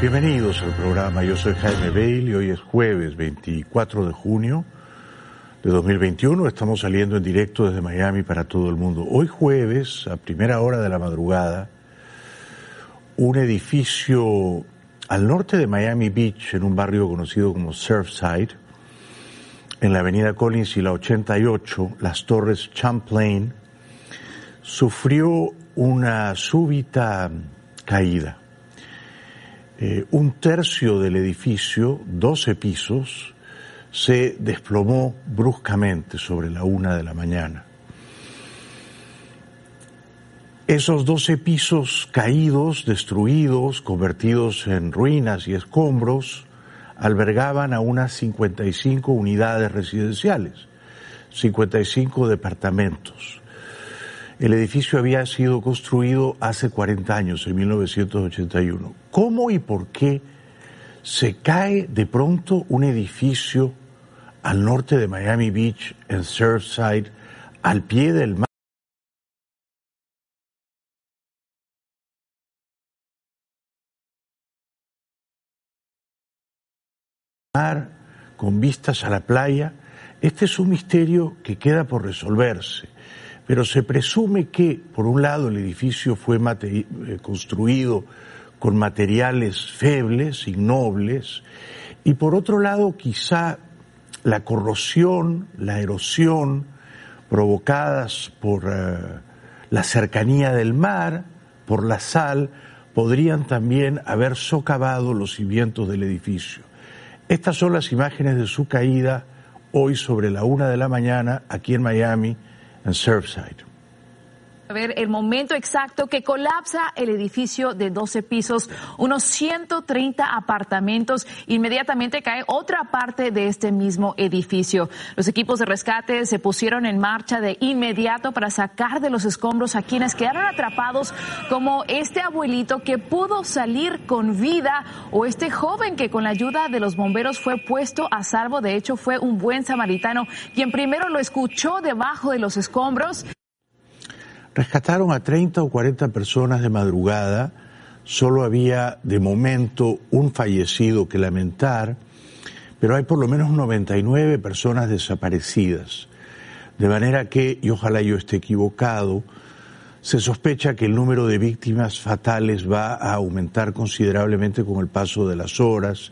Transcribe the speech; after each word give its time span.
bienvenidos 0.00 0.62
al 0.62 0.72
programa. 0.74 1.22
Yo 1.22 1.36
soy 1.36 1.54
Jaime 1.54 1.90
Bailey, 1.90 2.34
hoy 2.34 2.50
es 2.50 2.60
jueves 2.60 3.16
24 3.16 4.06
de 4.06 4.12
junio 4.12 4.64
de 5.62 5.70
2021. 5.70 6.48
Estamos 6.48 6.80
saliendo 6.80 7.16
en 7.16 7.22
directo 7.22 7.66
desde 7.66 7.80
Miami 7.80 8.22
para 8.22 8.44
todo 8.44 8.70
el 8.70 8.76
mundo. 8.76 9.06
Hoy 9.08 9.28
jueves, 9.28 10.06
a 10.08 10.16
primera 10.16 10.60
hora 10.60 10.80
de 10.80 10.88
la 10.88 10.98
madrugada, 10.98 11.68
un 13.16 13.36
edificio 13.36 14.64
al 15.08 15.28
norte 15.28 15.56
de 15.56 15.66
Miami 15.66 16.08
Beach, 16.08 16.54
en 16.54 16.64
un 16.64 16.74
barrio 16.74 17.08
conocido 17.08 17.52
como 17.52 17.72
Surfside, 17.72 18.50
en 19.80 19.92
la 19.92 20.00
avenida 20.00 20.32
Collins 20.32 20.76
y 20.76 20.82
la 20.82 20.92
88, 20.92 21.96
las 22.00 22.24
torres 22.26 22.70
Champlain, 22.72 23.52
sufrió 24.62 25.52
una 25.76 26.34
súbita 26.34 27.30
caída. 27.84 28.38
Eh, 29.80 30.06
un 30.10 30.32
tercio 30.32 30.98
del 30.98 31.14
edificio, 31.14 32.00
12 32.04 32.56
pisos, 32.56 33.34
se 33.92 34.36
desplomó 34.40 35.14
bruscamente 35.24 36.18
sobre 36.18 36.50
la 36.50 36.64
una 36.64 36.96
de 36.96 37.04
la 37.04 37.14
mañana. 37.14 37.64
Esos 40.66 41.04
12 41.04 41.38
pisos 41.38 42.08
caídos, 42.10 42.86
destruidos, 42.86 43.80
convertidos 43.80 44.66
en 44.66 44.90
ruinas 44.90 45.46
y 45.46 45.54
escombros, 45.54 46.44
albergaban 46.96 47.72
a 47.72 47.78
unas 47.78 48.12
55 48.14 49.12
unidades 49.12 49.70
residenciales, 49.70 50.66
55 51.30 52.26
departamentos. 52.26 53.40
El 54.40 54.52
edificio 54.54 54.98
había 54.98 55.24
sido 55.24 55.60
construido 55.60 56.36
hace 56.40 56.68
40 56.68 57.16
años, 57.16 57.46
en 57.46 57.54
1981. 57.54 58.97
¿Cómo 59.10 59.50
y 59.50 59.58
por 59.58 59.88
qué 59.88 60.22
se 61.02 61.36
cae 61.36 61.86
de 61.88 62.06
pronto 62.06 62.66
un 62.68 62.84
edificio 62.84 63.72
al 64.42 64.64
norte 64.64 64.96
de 64.96 65.08
Miami 65.08 65.50
Beach, 65.50 65.94
en 66.08 66.24
Surfside, 66.24 67.10
al 67.62 67.82
pie 67.82 68.12
del 68.12 68.36
mar? 68.36 68.46
con 78.36 78.60
vistas 78.60 79.02
a 79.02 79.10
la 79.10 79.26
playa, 79.26 79.72
este 80.20 80.44
es 80.44 80.60
un 80.60 80.68
misterio 80.68 81.36
que 81.42 81.58
queda 81.58 81.82
por 81.84 82.04
resolverse 82.04 82.88
pero 83.48 83.64
se 83.64 83.82
presume 83.82 84.48
que, 84.48 84.78
por 84.94 85.06
un 85.06 85.22
lado, 85.22 85.48
el 85.48 85.56
edificio 85.56 86.16
fue 86.16 86.38
eh, 86.60 86.86
construido 87.22 88.04
con 88.58 88.76
materiales 88.76 89.70
febles, 89.70 90.48
ignobles, 90.48 91.42
y 92.04 92.14
por 92.14 92.34
otro 92.34 92.58
lado, 92.58 92.96
quizá 92.96 93.58
la 94.24 94.44
corrosión, 94.44 95.48
la 95.56 95.80
erosión 95.80 96.66
provocadas 97.28 98.32
por 98.40 98.64
eh, 98.64 99.20
la 99.70 99.82
cercanía 99.82 100.52
del 100.52 100.74
mar, 100.74 101.24
por 101.66 101.84
la 101.84 102.00
sal, 102.00 102.50
podrían 102.94 103.46
también 103.46 104.00
haber 104.06 104.36
socavado 104.36 105.14
los 105.14 105.34
cimientos 105.34 105.88
del 105.88 106.02
edificio. 106.02 106.62
Estas 107.28 107.56
son 107.56 107.74
las 107.74 107.92
imágenes 107.92 108.36
de 108.36 108.46
su 108.46 108.66
caída 108.66 109.24
hoy 109.72 109.94
sobre 109.94 110.30
la 110.30 110.44
una 110.44 110.68
de 110.68 110.78
la 110.78 110.88
mañana 110.88 111.42
aquí 111.48 111.74
en 111.74 111.82
Miami, 111.82 112.36
en 112.84 112.94
Surfside. 112.94 113.67
A 114.68 114.74
ver 114.74 114.92
el 114.98 115.08
momento 115.08 115.54
exacto 115.54 116.08
que 116.08 116.22
colapsa 116.22 116.92
el 116.94 117.08
edificio 117.08 117.72
de 117.72 117.88
12 117.88 118.22
pisos, 118.22 118.68
unos 118.98 119.22
130 119.22 120.26
apartamentos. 120.26 121.26
Inmediatamente 121.46 122.20
cae 122.20 122.44
otra 122.46 122.84
parte 122.90 123.30
de 123.30 123.46
este 123.46 123.72
mismo 123.72 124.12
edificio. 124.18 124.90
Los 125.16 125.26
equipos 125.26 125.58
de 125.58 125.64
rescate 125.64 126.26
se 126.26 126.38
pusieron 126.38 126.84
en 126.84 126.98
marcha 126.98 127.40
de 127.40 127.56
inmediato 127.60 128.32
para 128.32 128.50
sacar 128.50 129.00
de 129.00 129.08
los 129.08 129.24
escombros 129.24 129.74
a 129.74 129.80
quienes 129.80 130.14
quedaron 130.14 130.44
atrapados, 130.44 131.14
como 131.48 131.84
este 131.88 132.20
abuelito 132.20 132.80
que 132.80 132.98
pudo 132.98 133.44
salir 133.44 134.04
con 134.04 134.38
vida 134.38 134.84
o 135.12 135.24
este 135.24 135.50
joven 135.50 135.96
que 135.96 136.10
con 136.10 136.24
la 136.24 136.30
ayuda 136.30 136.68
de 136.68 136.80
los 136.80 136.94
bomberos 136.94 137.40
fue 137.40 137.56
puesto 137.56 138.06
a 138.10 138.22
salvo. 138.22 138.60
De 138.60 138.74
hecho, 138.74 138.96
fue 138.96 139.18
un 139.18 139.38
buen 139.38 139.64
samaritano 139.64 140.26
quien 140.54 140.70
primero 140.72 141.08
lo 141.08 141.20
escuchó 141.20 141.80
debajo 141.80 142.32
de 142.32 142.38
los 142.38 142.58
escombros. 142.58 143.24
Rescataron 144.58 145.12
a 145.12 145.20
30 145.20 145.62
o 145.62 145.70
40 145.70 146.08
personas 146.08 146.62
de 146.62 146.68
madrugada, 146.68 147.52
solo 148.02 148.42
había 148.42 148.98
de 149.04 149.20
momento 149.20 150.00
un 150.10 150.34
fallecido 150.34 151.08
que 151.08 151.16
lamentar, 151.16 151.94
pero 152.80 152.96
hay 152.96 153.04
por 153.04 153.20
lo 153.20 153.28
menos 153.28 153.50
99 153.50 154.40
personas 154.40 154.88
desaparecidas. 154.88 156.08
De 156.76 156.88
manera 156.88 157.28
que, 157.28 157.60
y 157.62 157.70
ojalá 157.70 158.02
yo 158.02 158.16
esté 158.16 158.38
equivocado, 158.38 159.22
se 160.00 160.18
sospecha 160.18 160.74
que 160.74 160.86
el 160.86 160.94
número 160.96 161.28
de 161.28 161.38
víctimas 161.38 162.00
fatales 162.00 162.68
va 162.68 162.94
a 162.94 163.14
aumentar 163.14 163.72
considerablemente 163.72 164.64
con 164.64 164.80
el 164.80 164.88
paso 164.88 165.28
de 165.28 165.36
las 165.36 165.60
horas 165.60 166.10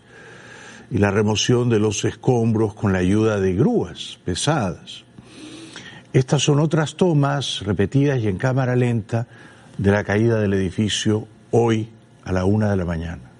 y 0.88 0.98
la 0.98 1.10
remoción 1.10 1.68
de 1.68 1.80
los 1.80 2.04
escombros 2.04 2.74
con 2.74 2.92
la 2.92 3.00
ayuda 3.00 3.40
de 3.40 3.54
grúas 3.56 4.20
pesadas. 4.24 5.05
Estas 6.16 6.44
son 6.44 6.60
otras 6.60 6.96
tomas 6.96 7.60
repetidas 7.60 8.18
y 8.20 8.26
en 8.26 8.38
cámara 8.38 8.74
lenta 8.74 9.26
de 9.76 9.90
la 9.90 10.02
caída 10.02 10.40
del 10.40 10.54
edificio 10.54 11.28
hoy 11.50 11.90
a 12.24 12.32
la 12.32 12.46
una 12.46 12.70
de 12.70 12.76
la 12.78 12.86
mañana. 12.86 13.35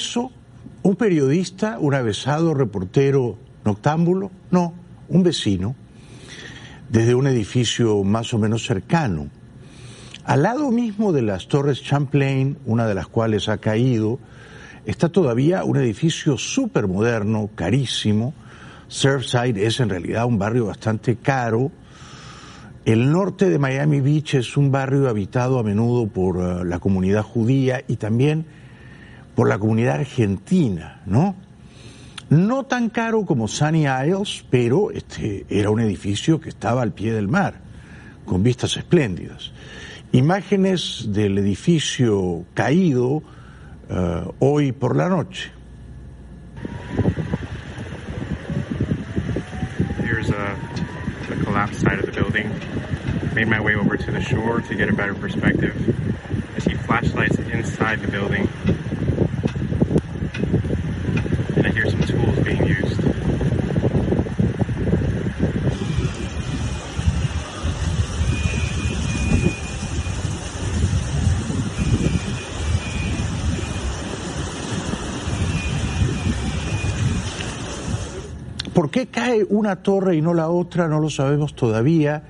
Eso? 0.00 0.32
¿Un 0.82 0.96
periodista, 0.96 1.78
un 1.78 1.94
avesado 1.94 2.54
reportero 2.54 3.36
noctámbulo? 3.64 4.30
No, 4.50 4.72
un 5.08 5.22
vecino, 5.22 5.76
desde 6.88 7.14
un 7.14 7.26
edificio 7.26 8.02
más 8.02 8.32
o 8.32 8.38
menos 8.38 8.64
cercano. 8.64 9.28
Al 10.24 10.42
lado 10.42 10.70
mismo 10.70 11.12
de 11.12 11.22
las 11.22 11.48
torres 11.48 11.82
Champlain, 11.82 12.56
una 12.64 12.86
de 12.86 12.94
las 12.94 13.08
cuales 13.08 13.48
ha 13.50 13.58
caído, 13.58 14.18
está 14.86 15.10
todavía 15.10 15.64
un 15.64 15.76
edificio 15.76 16.38
súper 16.38 16.88
moderno, 16.88 17.50
carísimo. 17.54 18.32
Surfside 18.88 19.66
es 19.66 19.80
en 19.80 19.90
realidad 19.90 20.24
un 20.24 20.38
barrio 20.38 20.66
bastante 20.66 21.16
caro. 21.16 21.70
El 22.86 23.12
norte 23.12 23.50
de 23.50 23.58
Miami 23.58 24.00
Beach 24.00 24.34
es 24.34 24.56
un 24.56 24.72
barrio 24.72 25.10
habitado 25.10 25.58
a 25.58 25.62
menudo 25.62 26.06
por 26.06 26.38
eh, 26.38 26.64
la 26.64 26.78
comunidad 26.78 27.22
judía 27.22 27.84
y 27.86 27.96
también 27.96 28.46
por 29.40 29.48
la 29.48 29.58
comunidad 29.58 30.00
argentina, 30.00 31.00
¿no? 31.06 31.34
No 32.28 32.64
tan 32.64 32.90
caro 32.90 33.24
como 33.24 33.48
Sunny 33.48 33.86
Isles, 33.86 34.44
pero 34.50 34.90
este 34.90 35.46
era 35.48 35.70
un 35.70 35.80
edificio 35.80 36.42
que 36.42 36.50
estaba 36.50 36.82
al 36.82 36.92
pie 36.92 37.14
del 37.14 37.26
mar, 37.26 37.54
con 38.26 38.42
vistas 38.42 38.76
espléndidas. 38.76 39.50
Imágenes 40.12 41.06
del 41.08 41.38
edificio 41.38 42.44
caído 42.52 43.12
uh, 43.12 43.22
hoy 44.40 44.72
por 44.72 44.94
la 44.94 45.08
noche. 45.08 45.50
Here's 50.04 50.28
a, 50.28 50.54
the 51.30 51.42
collapsed 51.46 51.80
side 51.80 51.98
of 51.98 52.04
the 52.04 52.12
building. 52.12 52.50
Made 53.34 53.48
my 53.48 53.58
way 53.58 53.74
over 53.74 53.96
to 53.96 54.10
the 54.12 54.20
shore 54.20 54.60
to 54.60 54.74
get 54.74 54.90
a 54.90 54.92
better 54.92 55.14
perspective. 55.14 55.74
I 56.54 56.58
see 56.58 56.74
flashlights 56.74 57.38
inside 57.38 58.02
the 58.02 58.08
building. 58.08 58.46
¿Por 78.90 79.02
qué 79.02 79.06
cae 79.06 79.46
una 79.48 79.76
torre 79.76 80.16
y 80.16 80.20
no 80.20 80.34
la 80.34 80.48
otra? 80.48 80.88
No 80.88 80.98
lo 80.98 81.10
sabemos 81.10 81.54
todavía. 81.54 82.24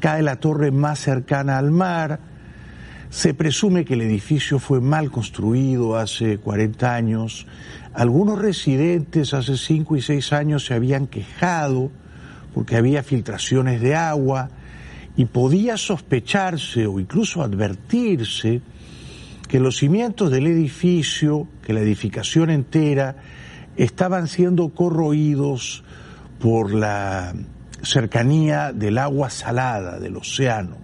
cae 0.00 0.22
la 0.22 0.36
torre 0.36 0.70
más 0.70 1.00
cercana 1.00 1.58
al 1.58 1.70
mar. 1.70 2.18
Se 3.10 3.34
presume 3.34 3.84
que 3.84 3.92
el 3.92 4.00
edificio 4.00 4.58
fue 4.58 4.80
mal 4.80 5.10
construido 5.10 5.98
hace 5.98 6.38
40 6.38 6.94
años. 6.94 7.46
Algunos 7.92 8.38
residentes 8.38 9.34
hace 9.34 9.58
5 9.58 9.96
y 9.98 10.00
6 10.00 10.32
años 10.32 10.64
se 10.64 10.72
habían 10.72 11.08
quejado 11.08 11.90
porque 12.54 12.76
había 12.76 13.02
filtraciones 13.02 13.82
de 13.82 13.94
agua 13.94 14.48
y 15.14 15.26
podía 15.26 15.76
sospecharse 15.76 16.86
o 16.86 17.00
incluso 17.00 17.42
advertirse 17.42 18.62
que 19.46 19.60
los 19.60 19.76
cimientos 19.76 20.30
del 20.30 20.46
edificio, 20.46 21.46
que 21.62 21.74
la 21.74 21.80
edificación 21.80 22.48
entera, 22.48 23.14
estaban 23.78 24.26
siendo 24.26 24.68
corroídos 24.70 25.84
por 26.40 26.74
la 26.74 27.32
cercanía 27.82 28.72
del 28.72 28.98
agua 28.98 29.30
salada 29.30 29.98
del 30.00 30.16
océano, 30.16 30.76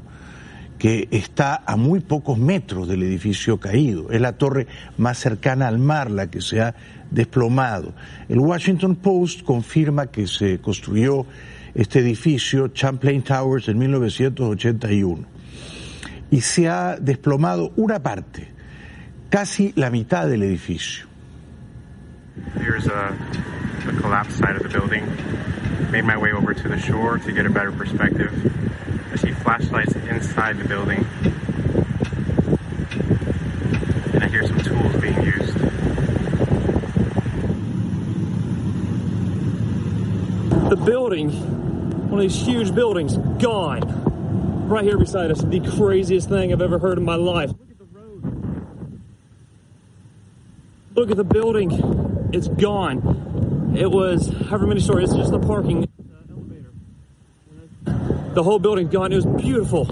que 0.78 1.08
está 1.10 1.62
a 1.66 1.76
muy 1.76 2.00
pocos 2.00 2.38
metros 2.38 2.88
del 2.88 3.02
edificio 3.02 3.58
caído. 3.58 4.10
Es 4.10 4.20
la 4.20 4.38
torre 4.38 4.68
más 4.96 5.18
cercana 5.18 5.66
al 5.66 5.78
mar 5.78 6.10
la 6.10 6.28
que 6.28 6.40
se 6.40 6.60
ha 6.60 6.74
desplomado. 7.10 7.94
El 8.28 8.38
Washington 8.38 8.96
Post 8.96 9.42
confirma 9.42 10.06
que 10.06 10.28
se 10.28 10.60
construyó 10.60 11.26
este 11.74 11.98
edificio, 11.98 12.68
Champlain 12.68 13.22
Towers, 13.22 13.68
en 13.68 13.78
1981. 13.78 15.26
Y 16.30 16.40
se 16.40 16.68
ha 16.68 16.96
desplomado 16.96 17.72
una 17.76 18.00
parte, 18.00 18.48
casi 19.30 19.72
la 19.74 19.90
mitad 19.90 20.28
del 20.28 20.44
edificio. 20.44 21.13
Here's 22.56 22.86
a, 22.86 23.16
collapsed 24.00 24.38
side 24.38 24.56
of 24.56 24.62
the 24.62 24.68
building. 24.68 25.04
Made 25.90 26.04
my 26.04 26.16
way 26.16 26.32
over 26.32 26.52
to 26.52 26.68
the 26.68 26.78
shore 26.78 27.18
to 27.18 27.32
get 27.32 27.46
a 27.46 27.50
better 27.50 27.70
perspective. 27.70 28.32
I 29.12 29.16
see 29.16 29.32
flashlights 29.32 29.94
inside 29.94 30.58
the 30.58 30.66
building. 30.66 31.06
And 34.14 34.24
I 34.24 34.28
hear 34.28 34.46
some 34.46 34.58
tools 34.58 34.96
being 35.00 35.22
used. 35.22 35.54
The 40.70 40.76
building, 40.76 41.30
one 42.10 42.14
of 42.14 42.20
these 42.20 42.44
huge 42.44 42.74
buildings, 42.74 43.16
gone. 43.40 44.68
Right 44.68 44.84
here 44.84 44.98
beside 44.98 45.30
us, 45.30 45.40
the 45.40 45.60
craziest 45.60 46.28
thing 46.28 46.52
I've 46.52 46.62
ever 46.62 46.78
heard 46.78 46.98
in 46.98 47.04
my 47.04 47.16
life. 47.16 47.50
Look 47.50 47.70
at 47.70 47.78
the 47.78 47.84
road. 47.84 49.00
Look 50.94 51.10
at 51.10 51.16
the 51.16 51.24
building. 51.24 52.03
It's 52.34 52.48
gone. 52.48 52.98
It 53.78 53.88
was 53.88 54.26
however 54.50 54.66
many 54.66 54.80
stories. 54.80 55.10
It's 55.10 55.18
just 55.18 55.30
the 55.30 55.38
parking 55.38 55.84
uh, 55.84 56.32
elevator. 56.34 56.72
The 58.34 58.42
whole 58.42 58.58
building 58.58 58.88
gone. 58.88 59.12
It 59.12 59.22
was 59.22 59.26
beautiful. 59.26 59.86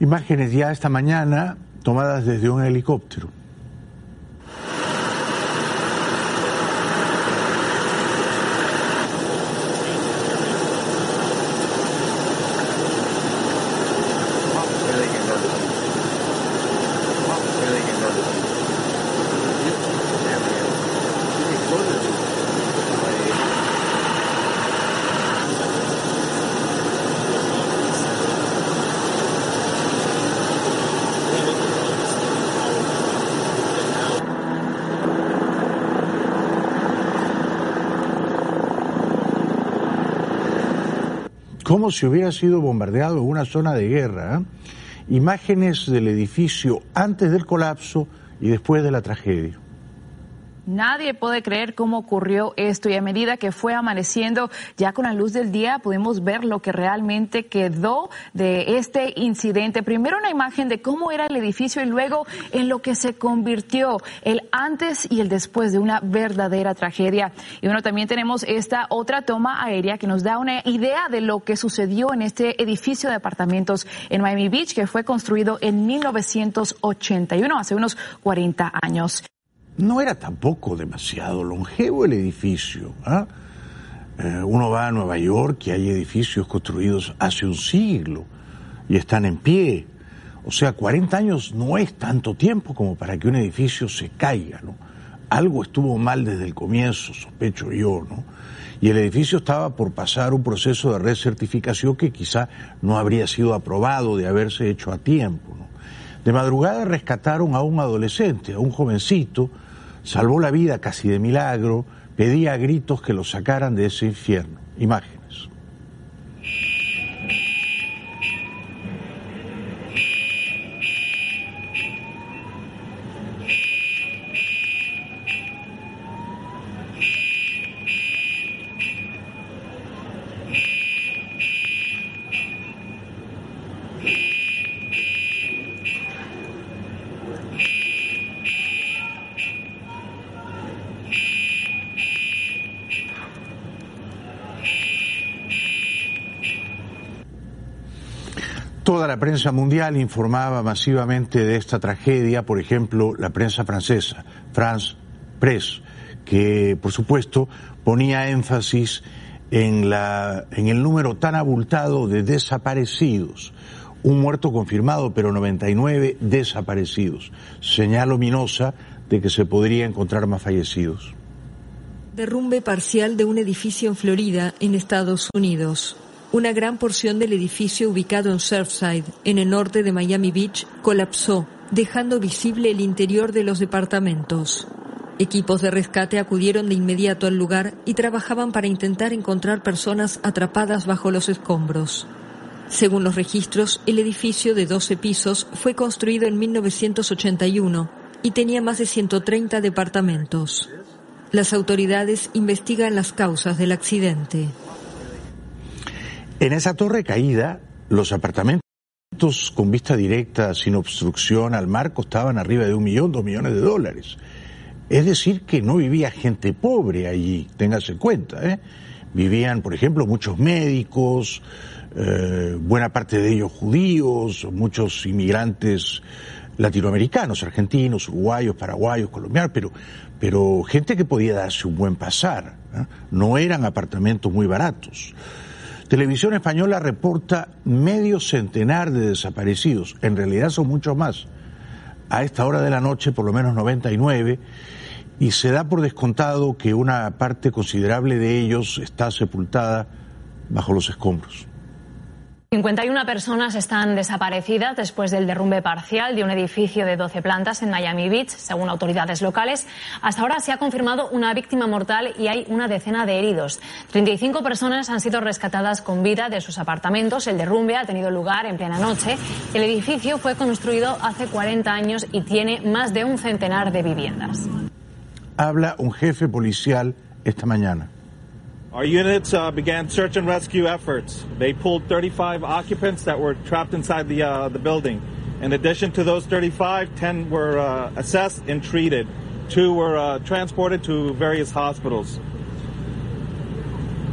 Imágenes 0.00 0.54
ya 0.54 0.70
esta 0.70 0.88
mañana 0.88 1.58
tomadas 1.84 2.24
desde 2.24 2.48
un 2.48 2.64
helicóptero. 2.64 3.28
Como 41.70 41.92
si 41.92 42.04
hubiera 42.04 42.32
sido 42.32 42.60
bombardeado 42.60 43.22
una 43.22 43.44
zona 43.44 43.74
de 43.74 43.86
guerra. 43.86 44.40
¿eh? 44.40 45.14
Imágenes 45.14 45.88
del 45.88 46.08
edificio 46.08 46.82
antes 46.94 47.30
del 47.30 47.46
colapso 47.46 48.08
y 48.40 48.48
después 48.48 48.82
de 48.82 48.90
la 48.90 49.02
tragedia. 49.02 49.56
Nadie 50.70 51.14
puede 51.14 51.42
creer 51.42 51.74
cómo 51.74 51.98
ocurrió 51.98 52.54
esto 52.56 52.88
y 52.88 52.94
a 52.94 53.02
medida 53.02 53.36
que 53.36 53.50
fue 53.50 53.74
amaneciendo, 53.74 54.50
ya 54.76 54.92
con 54.92 55.04
la 55.04 55.12
luz 55.12 55.32
del 55.32 55.50
día 55.50 55.80
pudimos 55.80 56.22
ver 56.22 56.44
lo 56.44 56.60
que 56.60 56.70
realmente 56.70 57.46
quedó 57.46 58.08
de 58.34 58.76
este 58.78 59.12
incidente. 59.16 59.82
Primero 59.82 60.16
una 60.16 60.30
imagen 60.30 60.68
de 60.68 60.80
cómo 60.80 61.10
era 61.10 61.26
el 61.26 61.34
edificio 61.34 61.82
y 61.82 61.86
luego 61.86 62.24
en 62.52 62.68
lo 62.68 62.78
que 62.78 62.94
se 62.94 63.14
convirtió 63.14 63.96
el 64.22 64.42
antes 64.52 65.08
y 65.10 65.20
el 65.20 65.28
después 65.28 65.72
de 65.72 65.80
una 65.80 65.98
verdadera 66.04 66.72
tragedia. 66.76 67.32
Y 67.60 67.66
bueno, 67.66 67.82
también 67.82 68.06
tenemos 68.06 68.44
esta 68.44 68.86
otra 68.90 69.22
toma 69.22 69.64
aérea 69.64 69.98
que 69.98 70.06
nos 70.06 70.22
da 70.22 70.38
una 70.38 70.60
idea 70.64 71.08
de 71.10 71.20
lo 71.20 71.40
que 71.40 71.56
sucedió 71.56 72.14
en 72.14 72.22
este 72.22 72.62
edificio 72.62 73.10
de 73.10 73.16
apartamentos 73.16 73.88
en 74.08 74.22
Miami 74.22 74.48
Beach 74.48 74.72
que 74.72 74.86
fue 74.86 75.02
construido 75.02 75.58
en 75.62 75.84
1981, 75.84 77.58
hace 77.58 77.74
unos 77.74 77.96
40 78.22 78.70
años 78.80 79.24
no 79.76 80.00
era 80.00 80.14
tampoco 80.14 80.76
demasiado 80.76 81.44
longevo 81.44 82.04
el 82.04 82.12
edificio. 82.12 82.92
¿ah? 83.04 83.26
Eh, 84.18 84.42
uno 84.44 84.70
va 84.70 84.88
a 84.88 84.92
Nueva 84.92 85.16
York 85.16 85.66
y 85.66 85.70
hay 85.70 85.88
edificios 85.88 86.46
construidos 86.46 87.14
hace 87.18 87.46
un 87.46 87.54
siglo 87.54 88.24
y 88.88 88.96
están 88.96 89.24
en 89.24 89.36
pie. 89.38 89.86
O 90.44 90.50
sea, 90.50 90.72
40 90.72 91.16
años 91.16 91.54
no 91.54 91.78
es 91.78 91.94
tanto 91.94 92.34
tiempo 92.34 92.74
como 92.74 92.96
para 92.96 93.16
que 93.16 93.28
un 93.28 93.36
edificio 93.36 93.88
se 93.88 94.10
caiga, 94.10 94.60
¿no? 94.62 94.74
Algo 95.30 95.62
estuvo 95.62 95.96
mal 95.96 96.24
desde 96.24 96.44
el 96.44 96.54
comienzo, 96.54 97.14
sospecho 97.14 97.72
yo, 97.72 98.04
¿no? 98.08 98.24
Y 98.80 98.88
el 98.88 98.96
edificio 98.96 99.38
estaba 99.38 99.76
por 99.76 99.92
pasar 99.92 100.34
un 100.34 100.42
proceso 100.42 100.92
de 100.92 100.98
recertificación 100.98 101.96
que 101.96 102.10
quizá 102.10 102.48
no 102.82 102.98
habría 102.98 103.26
sido 103.26 103.54
aprobado 103.54 104.16
de 104.16 104.26
haberse 104.26 104.68
hecho 104.68 104.90
a 104.92 104.98
tiempo, 104.98 105.54
¿no? 105.56 105.69
De 106.24 106.32
madrugada 106.32 106.84
rescataron 106.84 107.54
a 107.54 107.62
un 107.62 107.80
adolescente, 107.80 108.52
a 108.52 108.58
un 108.58 108.70
jovencito, 108.70 109.50
salvó 110.02 110.40
la 110.40 110.50
vida 110.50 110.78
casi 110.78 111.08
de 111.08 111.18
milagro, 111.18 111.84
pedía 112.16 112.52
a 112.52 112.56
gritos 112.56 113.00
que 113.00 113.14
lo 113.14 113.24
sacaran 113.24 113.74
de 113.74 113.86
ese 113.86 114.06
infierno. 114.06 114.58
Imagen. 114.78 115.19
Toda 148.90 149.06
la 149.06 149.20
prensa 149.20 149.52
mundial 149.52 149.96
informaba 149.96 150.64
masivamente 150.64 151.44
de 151.44 151.54
esta 151.54 151.78
tragedia, 151.78 152.44
por 152.44 152.58
ejemplo, 152.58 153.14
la 153.16 153.30
prensa 153.30 153.64
francesa, 153.64 154.24
France 154.52 154.96
Press, 155.38 155.80
que 156.24 156.76
por 156.82 156.90
supuesto 156.90 157.48
ponía 157.84 158.30
énfasis 158.30 159.04
en, 159.52 159.90
la, 159.90 160.46
en 160.50 160.66
el 160.66 160.82
número 160.82 161.16
tan 161.16 161.36
abultado 161.36 162.08
de 162.08 162.24
desaparecidos. 162.24 163.52
Un 164.02 164.20
muerto 164.20 164.52
confirmado, 164.52 165.14
pero 165.14 165.30
99 165.30 166.16
desaparecidos. 166.18 167.30
Señal 167.60 168.10
ominosa 168.10 168.74
de 169.08 169.20
que 169.20 169.30
se 169.30 169.46
podría 169.46 169.86
encontrar 169.86 170.26
más 170.26 170.42
fallecidos. 170.42 171.14
Derrumbe 172.16 172.60
parcial 172.60 173.16
de 173.16 173.24
un 173.24 173.38
edificio 173.38 173.88
en 173.88 173.94
Florida, 173.94 174.52
en 174.58 174.74
Estados 174.74 175.30
Unidos. 175.32 175.96
Una 176.32 176.52
gran 176.52 176.78
porción 176.78 177.18
del 177.18 177.32
edificio 177.32 177.90
ubicado 177.90 178.30
en 178.30 178.38
Surfside, 178.38 179.02
en 179.24 179.38
el 179.38 179.50
norte 179.50 179.82
de 179.82 179.90
Miami 179.90 180.30
Beach, 180.30 180.64
colapsó, 180.80 181.48
dejando 181.72 182.20
visible 182.20 182.70
el 182.70 182.80
interior 182.80 183.32
de 183.32 183.42
los 183.42 183.58
departamentos. 183.58 184.68
Equipos 185.18 185.60
de 185.60 185.72
rescate 185.72 186.20
acudieron 186.20 186.68
de 186.68 186.76
inmediato 186.76 187.26
al 187.26 187.34
lugar 187.34 187.74
y 187.84 187.94
trabajaban 187.94 188.52
para 188.52 188.68
intentar 188.68 189.12
encontrar 189.12 189.64
personas 189.64 190.20
atrapadas 190.22 190.86
bajo 190.86 191.10
los 191.10 191.28
escombros. 191.28 192.06
Según 192.68 193.02
los 193.02 193.16
registros, 193.16 193.80
el 193.86 193.98
edificio 193.98 194.54
de 194.54 194.66
12 194.66 194.96
pisos 194.98 195.48
fue 195.54 195.74
construido 195.74 196.28
en 196.28 196.38
1981 196.38 197.90
y 198.22 198.30
tenía 198.30 198.62
más 198.62 198.78
de 198.78 198.86
130 198.86 199.60
departamentos. 199.60 200.70
Las 201.32 201.52
autoridades 201.52 202.30
investigan 202.34 202.94
las 202.94 203.12
causas 203.12 203.58
del 203.58 203.72
accidente. 203.72 204.48
En 206.40 206.54
esa 206.54 206.72
torre 206.72 207.04
caída, 207.04 207.60
los 207.90 208.12
apartamentos 208.12 208.62
con 209.54 209.70
vista 209.70 209.94
directa, 209.94 210.54
sin 210.54 210.74
obstrucción 210.74 211.54
al 211.54 211.66
mar, 211.66 211.92
costaban 211.92 212.38
arriba 212.38 212.64
de 212.64 212.72
un 212.72 212.82
millón, 212.82 213.12
dos 213.12 213.22
millones 213.22 213.52
de 213.52 213.60
dólares. 213.60 214.16
Es 214.88 215.04
decir, 215.04 215.42
que 215.42 215.60
no 215.60 215.76
vivía 215.76 216.10
gente 216.10 216.54
pobre 216.54 217.08
allí, 217.08 217.46
téngase 217.58 217.98
cuenta. 217.98 218.42
¿eh? 218.42 218.58
Vivían, 219.12 219.60
por 219.60 219.74
ejemplo, 219.74 220.06
muchos 220.06 220.38
médicos, 220.38 221.42
eh, 221.94 222.56
buena 222.58 222.88
parte 222.88 223.18
de 223.18 223.34
ellos 223.34 223.52
judíos, 223.52 224.48
muchos 224.50 225.04
inmigrantes 225.04 226.00
latinoamericanos, 226.56 227.42
argentinos, 227.42 228.08
uruguayos, 228.08 228.56
paraguayos, 228.56 229.10
colombianos, 229.10 229.50
pero, 229.52 229.72
pero 230.18 230.62
gente 230.62 230.96
que 230.96 231.04
podía 231.04 231.34
darse 231.34 231.68
un 231.68 231.76
buen 231.76 231.96
pasar. 231.96 232.56
¿eh? 232.74 232.86
No 233.10 233.36
eran 233.36 233.66
apartamentos 233.66 234.32
muy 234.32 234.46
baratos. 234.46 235.14
Televisión 235.90 236.34
Española 236.34 236.78
reporta 236.78 237.48
medio 237.64 238.20
centenar 238.20 238.92
de 238.92 239.08
desaparecidos. 239.08 239.96
En 240.02 240.16
realidad 240.16 240.50
son 240.50 240.68
muchos 240.68 240.96
más. 240.96 241.26
A 242.08 242.22
esta 242.22 242.46
hora 242.46 242.62
de 242.62 242.70
la 242.70 242.80
noche, 242.80 243.10
por 243.10 243.24
lo 243.24 243.32
menos 243.32 243.56
99, 243.56 244.38
y 245.18 245.32
se 245.32 245.50
da 245.50 245.64
por 245.64 245.80
descontado 245.80 246.56
que 246.56 246.74
una 246.74 247.18
parte 247.18 247.50
considerable 247.50 248.18
de 248.18 248.38
ellos 248.38 248.78
está 248.78 249.10
sepultada 249.10 249.88
bajo 250.48 250.72
los 250.72 250.88
escombros. 250.90 251.48
51 252.52 253.06
personas 253.06 253.54
están 253.54 253.94
desaparecidas 253.94 254.74
después 254.74 255.12
del 255.12 255.28
derrumbe 255.28 255.62
parcial 255.62 256.16
de 256.16 256.24
un 256.24 256.32
edificio 256.32 256.84
de 256.84 256.96
12 256.96 257.22
plantas 257.22 257.62
en 257.62 257.70
Miami 257.70 258.08
Beach, 258.08 258.30
según 258.30 258.68
autoridades 258.68 259.22
locales. 259.22 259.68
Hasta 260.02 260.22
ahora 260.22 260.40
se 260.40 260.50
ha 260.50 260.56
confirmado 260.56 261.08
una 261.10 261.32
víctima 261.32 261.68
mortal 261.68 262.12
y 262.18 262.26
hay 262.26 262.46
una 262.48 262.66
decena 262.66 263.06
de 263.06 263.20
heridos. 263.20 263.60
35 263.92 264.42
personas 264.42 264.90
han 264.90 265.00
sido 265.00 265.20
rescatadas 265.20 265.80
con 265.80 266.02
vida 266.02 266.28
de 266.28 266.40
sus 266.40 266.58
apartamentos. 266.58 267.28
El 267.28 267.38
derrumbe 267.38 267.76
ha 267.76 267.86
tenido 267.86 268.10
lugar 268.10 268.46
en 268.46 268.56
plena 268.56 268.80
noche. 268.80 269.16
El 269.54 269.62
edificio 269.62 270.18
fue 270.18 270.34
construido 270.34 270.98
hace 271.02 271.28
40 271.28 271.72
años 271.72 272.04
y 272.10 272.22
tiene 272.22 272.62
más 272.62 272.92
de 272.92 273.04
un 273.04 273.16
centenar 273.18 273.70
de 273.70 273.84
viviendas. 273.84 274.48
Habla 275.36 275.76
un 275.78 275.92
jefe 275.92 276.26
policial 276.26 276.96
esta 277.24 277.46
mañana. 277.46 277.90
Our 278.72 278.84
units 278.84 279.34
uh, 279.34 279.50
began 279.50 279.88
search 279.88 280.16
and 280.16 280.28
rescue 280.28 280.68
efforts. 280.68 281.24
They 281.38 281.52
pulled 281.52 281.88
35 281.88 282.44
occupants 282.44 283.02
that 283.02 283.18
were 283.18 283.34
trapped 283.34 283.74
inside 283.74 284.08
the, 284.08 284.22
uh, 284.22 284.48
the 284.48 284.60
building. 284.60 285.02
In 285.40 285.52
addition 285.52 285.90
to 285.92 286.04
those 286.04 286.24
35, 286.26 286.94
10 286.94 287.30
were 287.30 287.58
uh, 287.58 287.90
assessed 287.96 288.44
and 288.46 288.62
treated. 288.62 289.08
Two 289.48 289.74
were 289.74 289.96
uh, 289.96 290.20
transported 290.20 290.84
to 290.84 291.12
various 291.14 291.50
hospitals. 291.50 292.20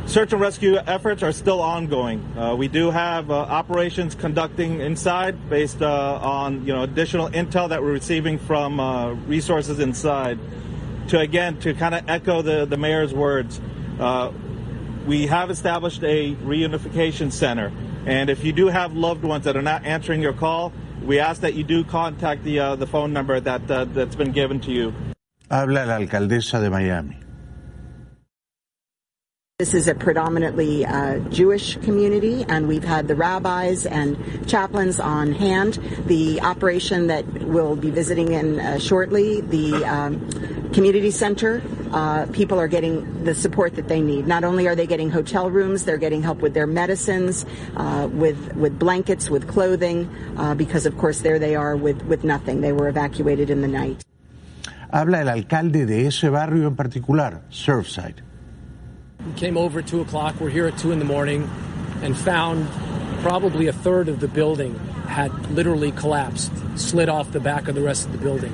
Search 0.08 0.34
and 0.34 0.42
rescue 0.42 0.78
efforts 0.78 1.22
are 1.22 1.34
still 1.34 1.62
ongoing. 1.62 2.24
Uh, 2.36 2.56
we 2.56 2.68
do 2.68 2.90
have 2.90 3.30
uh, 3.30 3.36
operations 3.36 4.16
conducting 4.16 4.80
inside 4.80 5.52
based 5.52 5.84
on 5.84 6.66
you 6.66 6.74
know 6.74 6.82
additional 6.82 7.30
intel 7.30 7.70
that 7.70 7.84
we're 7.84 7.92
receiving 7.92 8.40
from 8.40 8.80
resources 9.28 9.80
inside. 9.80 10.40
To 11.10 11.20
again 11.20 11.60
to 11.60 11.74
kind 11.76 11.94
of 11.94 12.10
echo 12.10 12.42
the, 12.42 12.66
the 12.66 12.76
mayor's 12.76 13.14
words, 13.14 13.62
we 15.08 15.26
have 15.26 15.50
established 15.50 16.04
a 16.04 16.36
reunification 16.36 17.32
center. 17.32 17.72
And 18.06 18.30
if 18.30 18.44
you 18.44 18.52
do 18.52 18.68
have 18.68 18.94
loved 18.94 19.24
ones 19.24 19.46
that 19.46 19.56
are 19.56 19.62
not 19.62 19.86
answering 19.86 20.22
your 20.22 20.34
call, 20.34 20.74
we 21.02 21.20
ask 21.20 21.42
that 21.42 21.54
you 21.54 21.64
do 21.64 21.86
contact 21.86 22.44
the, 22.44 22.60
uh, 22.60 22.76
the 22.76 22.86
phone 22.86 23.14
number 23.14 23.40
that, 23.40 23.72
uh, 23.72 23.86
that's 23.86 24.16
been 24.16 24.34
given 24.34 24.60
to 24.62 24.72
you. 24.72 24.94
Habla 25.50 25.86
la 25.86 25.98
alcaldesa 26.00 26.60
de 26.60 26.70
Miami. 26.70 27.18
This 29.60 29.74
is 29.74 29.88
a 29.88 29.96
predominantly 29.96 30.86
uh, 30.86 31.18
Jewish 31.30 31.78
community, 31.78 32.46
and 32.48 32.68
we've 32.68 32.84
had 32.84 33.08
the 33.08 33.16
rabbis 33.16 33.88
and 33.88 34.48
chaplains 34.48 35.00
on 35.00 35.32
hand. 35.32 35.80
The 36.06 36.42
operation 36.42 37.08
that 37.08 37.26
we'll 37.44 37.76
be 37.76 37.90
visiting 37.90 38.34
in 38.34 38.60
uh, 38.60 38.78
shortly, 38.78 39.42
the 39.42 39.84
um, 39.84 40.72
community 40.74 41.10
center, 41.10 41.64
uh, 41.94 42.26
people 42.28 42.60
are 42.60 42.68
getting 42.68 43.24
the 43.24 43.36
support 43.36 43.76
that 43.76 43.88
they 43.88 44.02
need. 44.02 44.28
Not 44.28 44.44
only 44.44 44.68
are 44.68 44.76
they 44.76 44.88
getting 44.88 45.10
hotel 45.10 45.50
rooms, 45.50 45.86
they're 45.86 45.98
getting 45.98 46.22
help 46.22 46.40
with 46.40 46.54
their 46.54 46.68
medicines, 46.68 47.46
uh, 47.76 48.08
with 48.12 48.56
with 48.56 48.78
blankets, 48.80 49.30
with 49.30 49.48
clothing, 49.48 50.10
uh, 50.38 50.56
because 50.56 50.86
of 50.86 50.98
course 50.98 51.22
there 51.22 51.40
they 51.40 51.56
are 51.56 51.76
with 51.76 52.04
with 52.04 52.24
nothing. 52.24 52.62
They 52.62 52.74
were 52.74 52.88
evacuated 52.88 53.50
in 53.50 53.62
the 53.62 53.68
night. 53.68 54.04
Habla 54.92 55.20
el 55.20 55.30
alcalde 55.30 55.86
de 55.86 56.08
ese 56.08 56.30
barrio 56.30 56.68
en 56.68 56.76
particular, 56.76 57.42
Surfside. 57.52 58.22
We 59.26 59.34
came 59.34 59.58
over 59.58 59.80
at 59.80 59.88
2 59.88 60.02
o'clock. 60.02 60.40
We're 60.40 60.50
here 60.50 60.68
at 60.68 60.78
2 60.78 60.92
in 60.92 61.00
the 61.00 61.06
morning 61.06 61.50
and 62.02 62.18
found 62.18 62.68
probably 63.22 63.68
a 63.68 63.74
third 63.74 64.08
of 64.08 64.22
the 64.22 64.28
building 64.28 64.76
had 65.08 65.32
literally 65.52 65.92
collapsed, 65.92 66.52
slid 66.78 67.10
off 67.10 67.32
the 67.32 67.40
back 67.40 67.68
of 67.68 67.76
the 67.76 67.82
rest 67.82 68.06
of 68.06 68.12
the 68.12 68.18
building. 68.20 68.54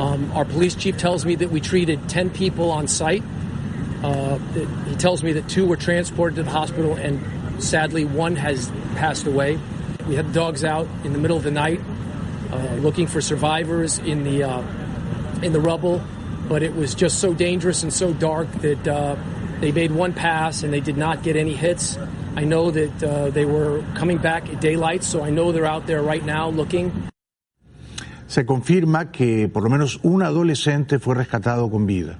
Um, 0.00 0.32
our 0.32 0.46
police 0.46 0.74
chief 0.74 0.96
tells 0.96 1.26
me 1.26 1.34
that 1.34 1.50
we 1.50 1.60
treated 1.60 2.08
10 2.08 2.30
people 2.30 2.70
on 2.70 2.88
site. 2.88 3.22
Uh, 4.02 4.38
he 4.88 4.96
tells 4.96 5.22
me 5.22 5.32
that 5.34 5.46
two 5.46 5.66
were 5.66 5.76
transported 5.76 6.36
to 6.36 6.42
the 6.42 6.50
hospital 6.50 6.94
and 6.94 7.62
sadly 7.62 8.06
one 8.06 8.34
has 8.36 8.70
passed 8.96 9.26
away. 9.26 9.58
We 10.08 10.14
had 10.14 10.32
dogs 10.32 10.64
out 10.64 10.88
in 11.04 11.12
the 11.12 11.18
middle 11.18 11.36
of 11.36 11.42
the 11.42 11.50
night 11.50 11.82
uh, 12.50 12.56
looking 12.76 13.08
for 13.08 13.20
survivors 13.20 13.98
in 13.98 14.24
the, 14.24 14.44
uh, 14.44 14.62
in 15.42 15.52
the 15.52 15.60
rubble, 15.60 16.02
but 16.48 16.62
it 16.62 16.74
was 16.74 16.94
just 16.94 17.18
so 17.18 17.34
dangerous 17.34 17.82
and 17.82 17.92
so 17.92 18.14
dark 18.14 18.50
that 18.62 18.88
uh, 18.88 19.16
they 19.60 19.70
made 19.70 19.90
one 19.90 20.14
pass 20.14 20.62
and 20.62 20.72
they 20.72 20.80
did 20.80 20.96
not 20.96 21.22
get 21.22 21.36
any 21.36 21.54
hits. 21.54 21.98
I 22.36 22.44
know 22.44 22.70
that 22.70 23.02
uh, 23.02 23.28
they 23.28 23.44
were 23.44 23.84
coming 23.96 24.16
back 24.16 24.48
at 24.48 24.62
daylight, 24.62 25.04
so 25.04 25.22
I 25.22 25.28
know 25.28 25.52
they're 25.52 25.66
out 25.66 25.86
there 25.86 26.00
right 26.00 26.24
now 26.24 26.48
looking. 26.48 27.10
Se 28.30 28.46
confirma 28.46 29.10
que 29.10 29.48
por 29.48 29.64
lo 29.64 29.68
menos 29.68 29.98
un 30.04 30.22
adolescente 30.22 31.00
fue 31.00 31.16
rescatado 31.16 31.68
con 31.68 31.84
vida. 31.84 32.16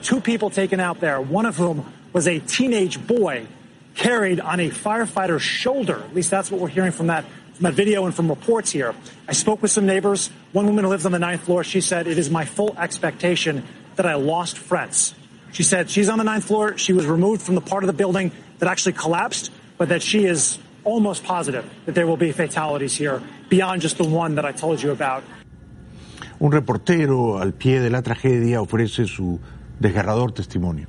Two 0.00 0.22
people 0.22 0.48
taken 0.48 0.80
out 0.80 1.00
there, 1.00 1.20
one 1.20 1.46
of 1.46 1.58
whom 1.58 1.84
was 2.14 2.26
a 2.26 2.40
teenage 2.40 2.98
boy 3.06 3.46
carried 3.94 4.40
on 4.40 4.58
a 4.58 4.70
firefighter's 4.70 5.42
shoulder. 5.42 6.02
At 6.02 6.14
least 6.14 6.30
that's 6.30 6.50
what 6.50 6.62
we're 6.62 6.68
hearing 6.68 6.92
from 6.92 7.08
that, 7.08 7.26
from 7.52 7.64
that 7.64 7.74
video 7.74 8.06
and 8.06 8.14
from 8.14 8.30
reports 8.30 8.70
here. 8.72 8.94
I 9.28 9.32
spoke 9.32 9.60
with 9.60 9.70
some 9.70 9.84
neighbors. 9.84 10.30
One 10.52 10.64
woman 10.64 10.84
who 10.84 10.90
lives 10.90 11.04
on 11.04 11.12
the 11.12 11.18
ninth 11.18 11.42
floor, 11.42 11.62
she 11.62 11.82
said, 11.82 12.06
It 12.06 12.16
is 12.16 12.30
my 12.30 12.46
full 12.46 12.74
expectation 12.78 13.64
that 13.96 14.06
I 14.06 14.14
lost 14.14 14.56
friends. 14.56 15.14
She 15.52 15.62
said 15.62 15.90
she's 15.90 16.08
on 16.08 16.16
the 16.16 16.24
ninth 16.24 16.44
floor. 16.44 16.78
She 16.78 16.94
was 16.94 17.04
removed 17.04 17.42
from 17.42 17.54
the 17.54 17.60
part 17.60 17.82
of 17.82 17.86
the 17.86 17.92
building 17.92 18.32
that 18.60 18.68
actually 18.70 18.94
collapsed, 18.94 19.50
but 19.76 19.90
that 19.90 20.00
she 20.00 20.24
is 20.24 20.58
almost 20.84 21.22
positive 21.22 21.68
that 21.84 21.94
there 21.94 22.06
will 22.06 22.16
be 22.16 22.32
fatalities 22.32 22.96
here 22.96 23.22
beyond 23.50 23.82
just 23.82 23.98
the 23.98 24.08
one 24.08 24.36
that 24.36 24.46
I 24.46 24.52
told 24.52 24.80
you 24.80 24.92
about. 24.92 25.22
Un 26.40 26.50
reportero 26.50 27.38
al 27.38 27.52
pie 27.52 27.80
de 27.80 27.90
la 27.90 28.00
tragedia 28.00 28.62
ofrece 28.62 29.06
su 29.06 29.38
desgarrador 29.78 30.32
testimonio. 30.32 30.86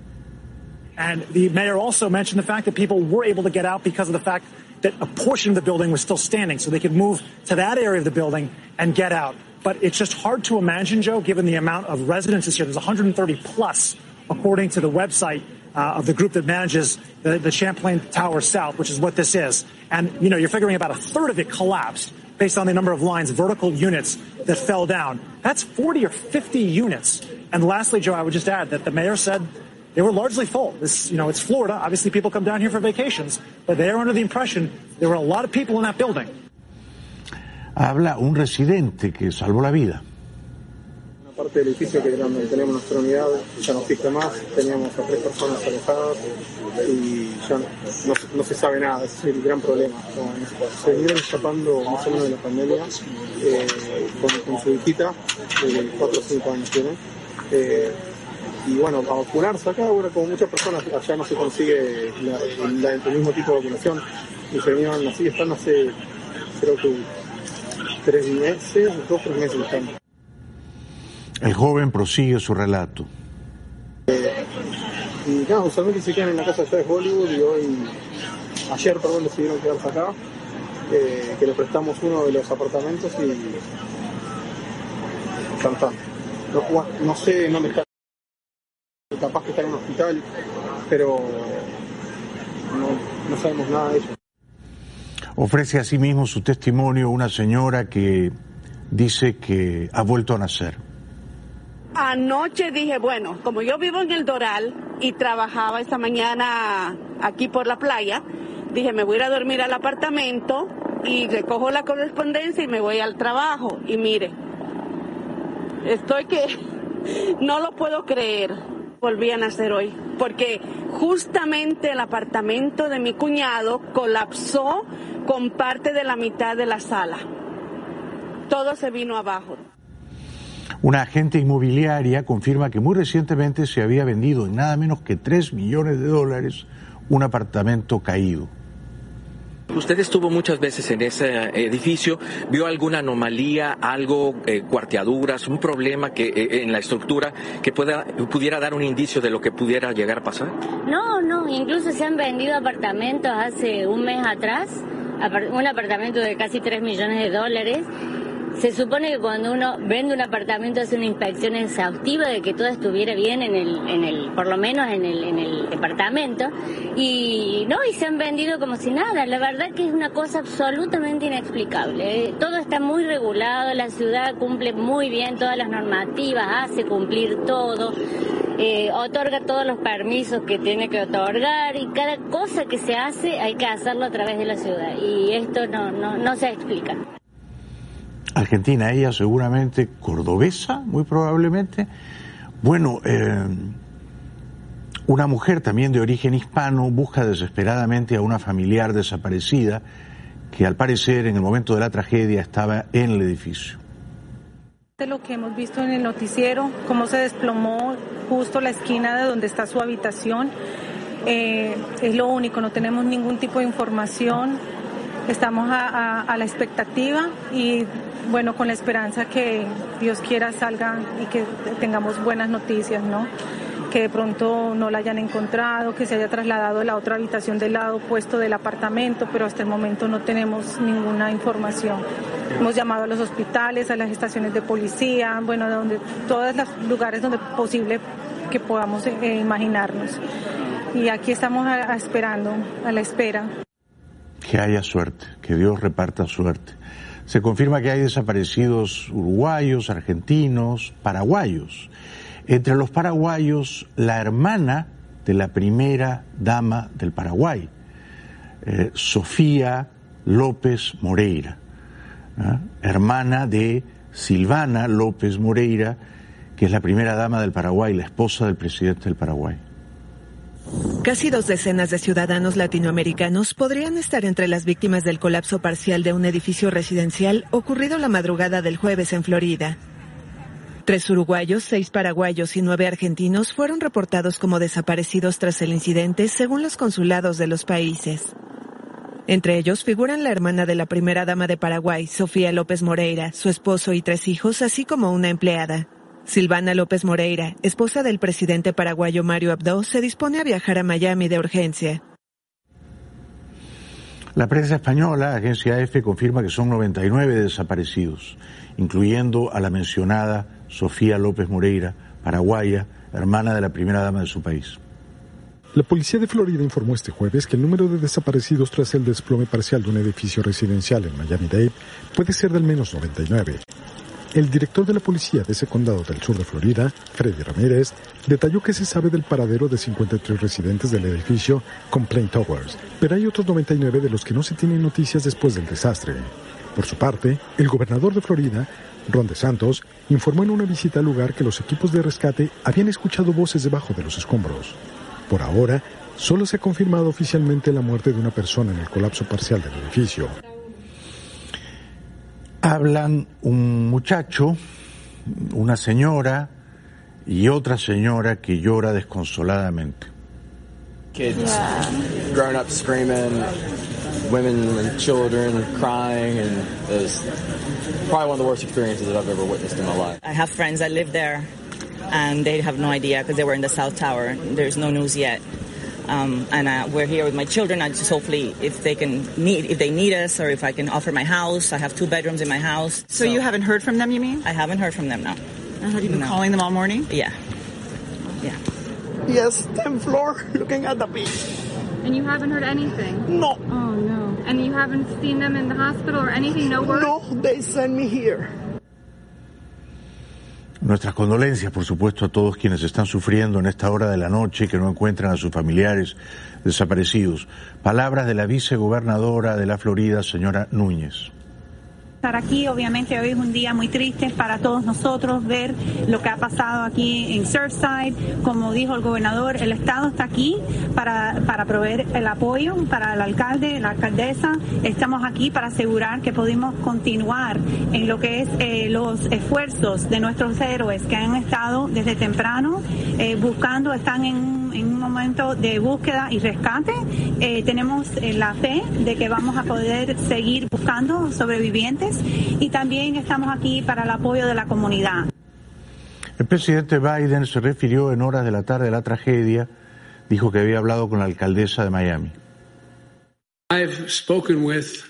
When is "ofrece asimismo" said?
95.35-96.25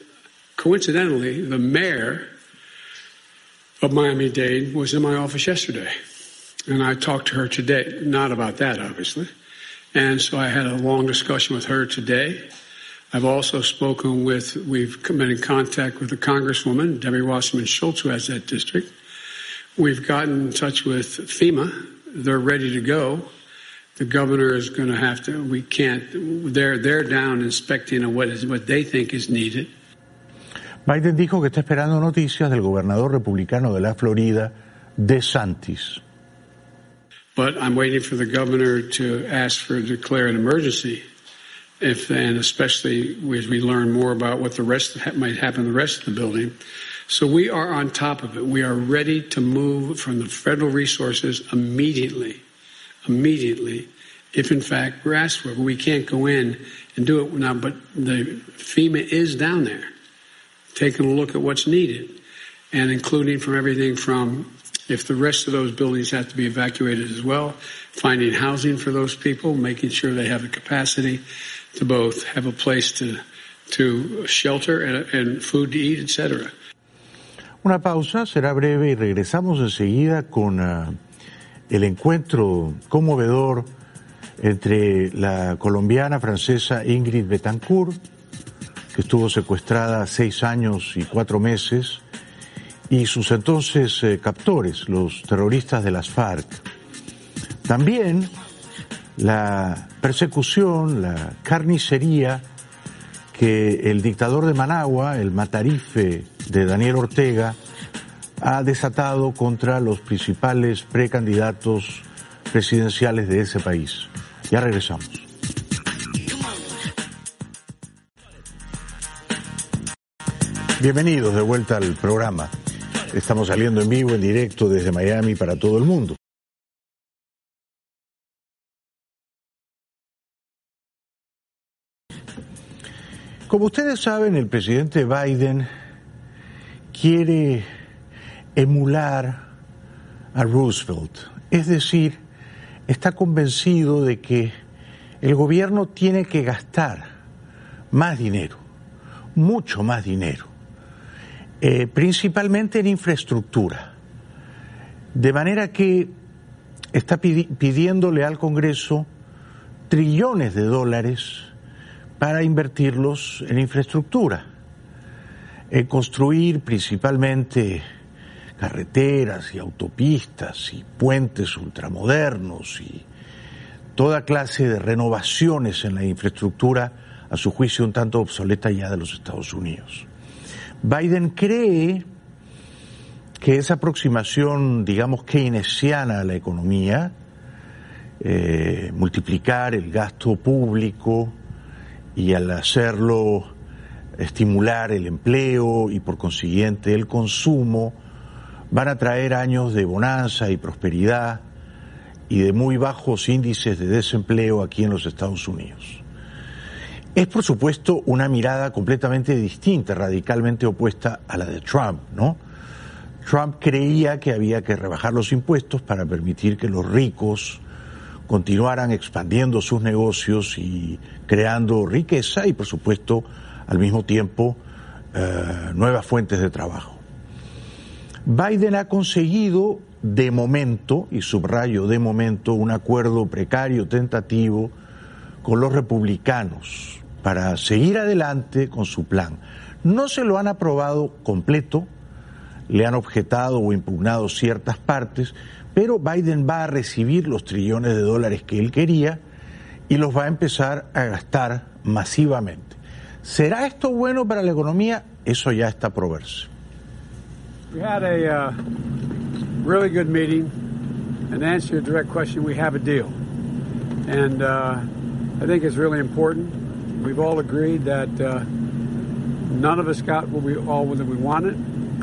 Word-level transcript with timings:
coincidentally, 0.56 1.42
the 1.42 1.58
mayor 1.58 2.28
of 3.82 3.92
Miami 3.92 4.30
Dade 4.30 4.76
was 4.76 4.94
in 4.94 5.02
my 5.02 5.16
office 5.16 5.48
yesterday. 5.48 5.92
And 6.68 6.84
I 6.84 6.94
talked 6.94 7.30
to 7.30 7.36
her 7.36 7.48
today, 7.48 8.02
not 8.04 8.32
about 8.32 8.58
that, 8.58 8.80
obviously. 8.80 9.28
And 9.94 10.22
so 10.22 10.38
I 10.38 10.48
had 10.48 10.66
a 10.66 10.76
long 10.76 11.06
discussion 11.06 11.56
with 11.56 11.66
her 11.66 11.86
today. 11.86 12.50
I've 13.14 13.26
also 13.26 13.62
spoken 13.62 14.24
with, 14.24 14.56
we've 14.56 15.04
been 15.04 15.32
in 15.32 15.42
contact 15.42 16.00
with 16.00 16.10
the 16.10 16.18
Congresswoman, 16.18 17.02
Debbie 17.02 17.22
Wasserman 17.22 17.66
Schultz, 17.66 18.00
who 18.00 18.10
has 18.10 18.28
that 18.28 18.48
district. 18.48 18.92
We've 19.78 20.06
gotten 20.08 20.48
in 20.48 20.54
touch 20.54 20.86
with 20.86 21.08
FEMA. 21.28 21.88
They're 22.16 22.40
ready 22.40 22.72
to 22.74 22.82
go. 22.82 23.22
The 23.98 24.06
governor 24.06 24.54
is 24.54 24.70
going 24.70 24.88
to 24.88 24.96
have 24.96 25.22
to, 25.26 25.44
we 25.44 25.62
can't, 25.62 26.04
they're, 26.54 26.78
they're 26.78 27.04
down 27.04 27.42
inspecting 27.42 28.16
what 28.16 28.30
is, 28.30 28.46
what 28.46 28.66
they 28.66 28.84
think 28.84 29.14
is 29.14 29.30
needed. 29.30 29.68
Biden 30.86 31.16
dijo 31.16 31.42
que 31.42 31.48
está 31.50 31.60
esperando 31.60 32.00
noticias 32.00 32.50
del 32.50 32.62
gobernador 32.62 33.12
republicano 33.12 33.74
de 33.74 33.82
la 33.82 33.94
Florida, 33.94 34.52
DeSantis. 34.98 36.02
But 37.36 37.58
I'm 37.58 37.76
waiting 37.76 38.02
for 38.02 38.16
the 38.16 38.26
governor 38.26 38.82
to 38.82 39.26
ask 39.26 39.60
for 39.60 39.82
declare 39.82 40.28
an 40.28 40.36
emergency. 40.36 41.04
If 41.80 42.12
and 42.12 42.38
especially 42.38 43.14
as 43.38 43.48
we 43.48 43.60
learn 43.60 43.92
more 43.92 44.12
about 44.12 44.40
what 44.40 44.56
the 44.56 44.64
rest 44.64 44.98
might 45.16 45.38
happen 45.38 45.66
the 45.66 45.72
rest 45.72 46.00
of 46.00 46.06
the 46.06 46.12
building. 46.12 46.54
So 47.08 47.26
we 47.26 47.50
are 47.50 47.74
on 47.74 47.90
top 47.90 48.22
of 48.22 48.38
it. 48.38 48.46
We 48.46 48.62
are 48.62 48.76
ready 48.76 49.22
to 49.30 49.42
move 49.42 50.00
from 50.00 50.20
the 50.20 50.28
federal 50.28 50.70
resources 50.70 51.42
immediately, 51.52 52.40
immediately. 53.08 53.90
If 54.34 54.52
in 54.52 54.62
fact 54.62 55.04
we're 55.04 55.16
asked 55.16 55.42
for 55.42 55.54
we 55.56 55.76
can't 55.76 56.06
go 56.06 56.28
in 56.28 56.64
and 56.96 57.08
do 57.08 57.26
it 57.26 57.34
now. 57.34 57.54
But 57.54 57.76
the 57.96 58.42
FEMA 58.58 59.02
is 59.02 59.36
down 59.36 59.64
there, 59.64 59.90
taking 60.76 61.06
a 61.06 61.16
look 61.16 61.36
at 61.36 61.42
what's 61.42 61.66
needed, 61.66 62.22
and 62.72 62.92
including 62.92 63.40
from 63.40 63.58
everything 63.58 63.96
from 63.96 64.56
if 64.92 65.08
the 65.08 65.16
rest 65.16 65.48
of 65.48 65.54
those 65.54 65.72
buildings 65.72 66.12
have 66.12 66.30
to 66.30 66.36
be 66.36 66.46
evacuated 66.46 67.10
as 67.10 67.24
well, 67.24 67.54
finding 67.92 68.34
housing 68.34 68.78
for 68.78 68.92
those 68.92 69.16
people, 69.16 69.56
making 69.56 69.90
sure 69.90 70.14
they 70.14 70.28
have 70.28 70.42
the 70.42 70.50
capacity 70.50 71.20
to 71.76 71.86
both 71.86 72.24
have 72.28 72.46
a 72.46 72.52
place 72.52 72.92
to 72.94 73.18
to 73.72 74.28
shelter 74.28 74.84
and, 74.84 75.08
and 75.14 75.42
food 75.42 75.72
to 75.72 75.78
eat, 75.80 76.00
etc. 76.00 76.52
Una 77.64 77.80
pausa, 77.80 78.26
será 78.26 78.54
breve 78.54 78.92
y 78.92 78.96
regresamos 78.96 79.60
enseguida 79.60 80.24
con 80.24 80.60
ah, 80.60 80.92
el 81.70 81.84
encuentro 81.84 82.74
conmovedor 82.90 83.64
entre 84.42 85.12
la 85.14 85.58
colombiana 85.58 86.20
francesa 86.20 86.84
Ingrid 86.84 87.28
Betancourt, 87.28 87.96
que 88.96 89.02
estuvo 89.02 89.30
secuestrada 89.30 90.06
seis 90.08 90.44
años 90.44 90.94
y 90.96 91.04
cuatro 91.04 91.40
meses, 91.40 92.01
y 92.92 93.06
sus 93.06 93.32
entonces 93.32 94.04
eh, 94.04 94.20
captores, 94.22 94.90
los 94.90 95.24
terroristas 95.24 95.82
de 95.82 95.92
las 95.92 96.10
FARC. 96.10 96.46
También 97.66 98.30
la 99.16 99.88
persecución, 100.02 101.02
la 101.02 101.34
carnicería 101.42 102.42
que 103.32 103.90
el 103.90 104.02
dictador 104.02 104.46
de 104.46 104.54
Managua, 104.54 105.18
el 105.20 105.32
matarife 105.32 106.26
de 106.50 106.66
Daniel 106.66 106.98
Ortega, 106.98 107.56
ha 108.42 108.62
desatado 108.62 109.32
contra 109.32 109.80
los 109.80 110.02
principales 110.02 110.84
precandidatos 110.84 112.04
presidenciales 112.52 113.30
de 113.30 113.40
ese 113.40 113.62
país. 113.62 114.10
Ya 114.50 114.60
regresamos. 114.60 115.10
Bienvenidos 120.82 121.34
de 121.36 121.42
vuelta 121.42 121.78
al 121.78 121.94
programa. 121.94 122.50
Estamos 123.14 123.50
saliendo 123.50 123.82
en 123.82 123.90
vivo, 123.90 124.12
en 124.12 124.22
directo 124.22 124.70
desde 124.70 124.90
Miami 124.92 125.36
para 125.36 125.58
todo 125.58 125.78
el 125.78 125.84
mundo. 125.84 126.16
Como 133.50 133.66
ustedes 133.66 134.00
saben, 134.00 134.38
el 134.38 134.48
presidente 134.48 135.04
Biden 135.04 135.68
quiere 136.94 137.66
emular 138.56 139.50
a 140.34 140.44
Roosevelt, 140.44 141.18
es 141.50 141.68
decir, 141.68 142.18
está 142.88 143.12
convencido 143.12 144.06
de 144.06 144.22
que 144.22 144.54
el 145.20 145.36
gobierno 145.36 145.86
tiene 145.86 146.24
que 146.24 146.44
gastar 146.44 147.10
más 147.92 148.18
dinero, 148.18 148.56
mucho 149.36 149.84
más 149.84 150.06
dinero, 150.06 150.51
eh, 151.62 151.88
principalmente 151.88 152.80
en 152.80 152.88
infraestructura, 152.88 153.94
de 155.14 155.34
manera 155.34 155.72
que 155.72 156.10
está 156.92 157.22
pidi- 157.22 157.48
pidiéndole 157.58 158.24
al 158.24 158.38
Congreso 158.40 159.06
trillones 159.90 160.56
de 160.56 160.64
dólares 160.64 161.44
para 162.18 162.44
invertirlos 162.44 163.44
en 163.48 163.60
infraestructura, 163.60 164.46
en 165.70 165.86
construir 165.88 166.62
principalmente 166.62 167.82
carreteras 168.60 169.56
y 169.56 169.60
autopistas 169.60 170.74
y 170.74 170.84
puentes 170.98 171.58
ultramodernos 171.58 172.80
y 172.82 173.06
toda 173.96 174.24
clase 174.24 174.68
de 174.68 174.80
renovaciones 174.80 175.84
en 175.84 175.96
la 175.96 176.06
infraestructura, 176.06 176.94
a 177.30 177.38
su 177.38 177.52
juicio 177.52 177.86
un 177.86 177.94
tanto 177.94 178.20
obsoleta 178.20 178.70
ya 178.72 178.90
de 178.90 178.98
los 178.98 179.14
Estados 179.14 179.54
Unidos. 179.54 180.06
Biden 180.84 181.30
cree 181.30 182.04
que 183.40 183.58
esa 183.58 183.76
aproximación, 183.76 184.84
digamos, 184.84 185.24
keynesiana 185.24 186.22
a 186.22 186.24
la 186.24 186.36
economía, 186.36 187.12
eh, 188.20 188.92
multiplicar 188.94 189.76
el 189.76 189.92
gasto 189.92 190.36
público 190.36 191.32
y 192.16 192.34
al 192.34 192.50
hacerlo 192.52 193.54
estimular 194.18 194.92
el 194.92 195.08
empleo 195.08 195.90
y 195.90 196.00
por 196.00 196.18
consiguiente 196.18 196.94
el 196.94 197.08
consumo, 197.08 197.94
van 198.72 198.88
a 198.88 198.98
traer 198.98 199.34
años 199.34 199.74
de 199.74 199.86
bonanza 199.86 200.50
y 200.50 200.58
prosperidad 200.58 201.42
y 202.30 202.40
de 202.40 202.54
muy 202.54 202.78
bajos 202.78 203.28
índices 203.30 203.78
de 203.78 203.88
desempleo 203.88 204.64
aquí 204.64 204.84
en 204.84 204.90
los 204.90 205.06
Estados 205.06 205.48
Unidos. 205.48 206.01
Es 207.14 207.28
por 207.28 207.44
supuesto 207.44 208.02
una 208.06 208.30
mirada 208.30 208.72
completamente 208.72 209.36
distinta, 209.36 209.94
radicalmente 209.94 210.66
opuesta 210.66 211.20
a 211.28 211.38
la 211.38 211.46
de 211.46 211.60
Trump, 211.60 212.00
¿no? 212.16 212.38
Trump 213.30 213.58
creía 213.60 214.20
que 214.20 214.32
había 214.32 214.62
que 214.62 214.78
rebajar 214.78 215.14
los 215.14 215.34
impuestos 215.34 215.82
para 215.82 216.06
permitir 216.06 216.56
que 216.58 216.70
los 216.70 216.90
ricos 216.90 217.60
continuaran 218.28 218.92
expandiendo 218.92 219.62
sus 219.62 219.82
negocios 219.82 220.58
y 220.58 221.00
creando 221.28 221.86
riqueza 221.86 222.48
y, 222.48 222.54
por 222.54 222.66
supuesto, 222.66 223.26
al 223.68 223.78
mismo 223.78 224.06
tiempo, 224.06 224.56
eh, 225.14 225.72
nuevas 225.74 226.06
fuentes 226.06 226.40
de 226.40 226.50
trabajo. 226.50 226.96
Biden 228.26 228.76
ha 228.76 228.88
conseguido 228.88 229.80
de 230.02 230.32
momento, 230.32 231.10
y 231.12 231.22
subrayo 231.22 231.88
de 231.88 232.00
momento, 232.00 232.54
un 232.54 232.72
acuerdo 232.72 233.26
precario, 233.26 233.88
tentativo, 233.88 234.72
con 235.44 235.60
los 235.60 235.74
republicanos 235.74 237.01
para 237.24 237.56
seguir 237.58 237.98
adelante 237.98 238.70
con 238.70 238.86
su 238.86 239.06
plan. 239.06 239.38
No 239.84 240.08
se 240.08 240.24
lo 240.24 240.38
han 240.38 240.48
aprobado 240.48 241.14
completo, 241.24 241.88
le 242.68 242.86
han 242.86 242.96
objetado 242.96 243.60
o 243.60 243.74
impugnado 243.74 244.30
ciertas 244.30 244.78
partes, 244.78 245.34
pero 245.74 246.00
Biden 246.00 246.48
va 246.50 246.64
a 246.64 246.68
recibir 246.68 247.28
los 247.28 247.44
trillones 247.44 247.96
de 247.96 248.02
dólares 248.02 248.44
que 248.44 248.60
él 248.60 248.72
quería 248.72 249.20
y 249.90 249.98
los 249.98 250.16
va 250.16 250.26
a 250.26 250.28
empezar 250.28 250.86
a 250.94 251.04
gastar 251.06 251.66
masivamente. 251.84 252.78
¿Será 253.24 253.68
esto 253.68 253.92
bueno 253.92 254.28
para 254.28 254.42
la 254.42 254.52
economía? 254.52 255.04
Eso 255.26 255.52
ya 255.52 255.68
está 255.68 255.90
por 255.92 256.10
verse. 256.10 256.48
We 257.74 257.82
had 257.82 258.04
a 258.04 258.50
uh, 258.50 258.54
really 259.64 259.90
good 259.90 260.08
meeting. 260.08 260.50
And 261.32 261.44
answer 261.44 261.76
your 261.76 261.82
direct 261.82 262.10
question, 262.10 262.44
we 262.44 262.56
have 262.56 262.76
a 262.76 262.80
deal. 262.80 263.08
And 264.08 264.42
uh, 264.42 264.80
I 265.42 265.46
think 265.46 265.64
it's 265.64 265.78
really 265.78 266.00
important. 266.00 266.61
We've 267.02 267.20
all 267.20 267.40
agreed 267.40 267.86
that 267.86 268.10
uh, 268.22 268.44
none 268.48 269.80
of 269.80 269.88
us 269.88 270.02
got 270.02 270.28
what 270.30 270.44
we 270.44 270.56
all 270.56 270.86
that 270.86 271.06
we 271.06 271.16
wanted. 271.16 271.58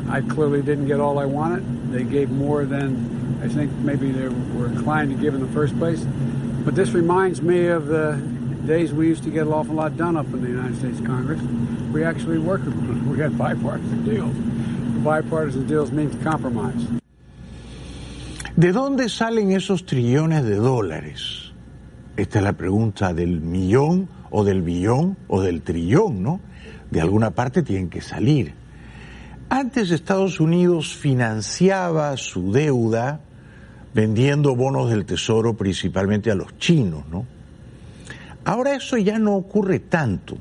I 0.09 0.21
clearly 0.21 0.61
didn't 0.61 0.87
get 0.87 0.99
all 0.99 1.19
I 1.19 1.25
wanted. 1.25 1.91
They 1.91 2.03
gave 2.03 2.29
more 2.29 2.65
than 2.65 3.39
I 3.41 3.47
think 3.47 3.71
maybe 3.71 4.11
they 4.11 4.27
were 4.27 4.67
inclined 4.67 5.11
to 5.11 5.17
give 5.21 5.33
in 5.33 5.39
the 5.39 5.53
first 5.53 5.77
place. 5.77 6.03
But 6.65 6.75
this 6.75 6.91
reminds 6.91 7.41
me 7.41 7.67
of 7.67 7.87
the 7.87 8.17
days 8.65 8.91
we 8.91 9.07
used 9.07 9.23
to 9.23 9.29
get 9.29 9.47
an 9.47 9.53
awful 9.53 9.75
lot 9.75 9.95
done 9.95 10.17
up 10.17 10.25
in 10.33 10.41
the 10.41 10.49
United 10.49 10.77
States 10.77 10.99
Congress. 11.05 11.41
We 11.93 12.03
actually 12.03 12.37
worked. 12.37 12.65
We 12.65 13.19
had 13.19 13.37
bipartisan 13.37 14.03
deals. 14.03 14.35
Bipartisan 15.03 15.65
deals 15.65 15.91
means 15.91 16.13
compromise. 16.23 16.99
¿De 18.57 18.73
dónde 18.73 19.07
salen 19.07 19.51
esos 19.53 19.85
trillones 19.85 20.43
de 20.43 20.57
dólares? 20.57 21.53
Esta 22.17 22.39
es 22.39 22.43
la 22.43 22.51
pregunta 22.51 23.13
del 23.13 23.39
millón 23.39 24.09
o 24.31 24.43
del 24.43 24.61
billón 24.61 25.17
o 25.27 25.41
del 25.41 25.61
trillón, 25.61 26.21
¿no? 26.23 26.39
De 26.91 27.01
alguna 27.01 27.31
parte 27.31 27.63
tienen 27.63 27.89
que 27.89 28.01
salir. 28.01 28.53
Antes 29.49 29.91
Estados 29.91 30.39
Unidos 30.39 30.95
financiaba 30.95 32.15
su 32.17 32.51
deuda 32.51 33.21
vendiendo 33.93 34.55
bonos 34.55 34.89
del 34.89 35.05
tesoro 35.05 35.55
principalmente 35.55 36.31
a 36.31 36.35
los 36.35 36.57
chinos, 36.57 37.07
¿no? 37.09 37.25
Ahora 38.45 38.75
eso 38.75 38.97
ya 38.97 39.19
no 39.19 39.35
ocurre 39.35 39.79
tanto, 39.79 40.37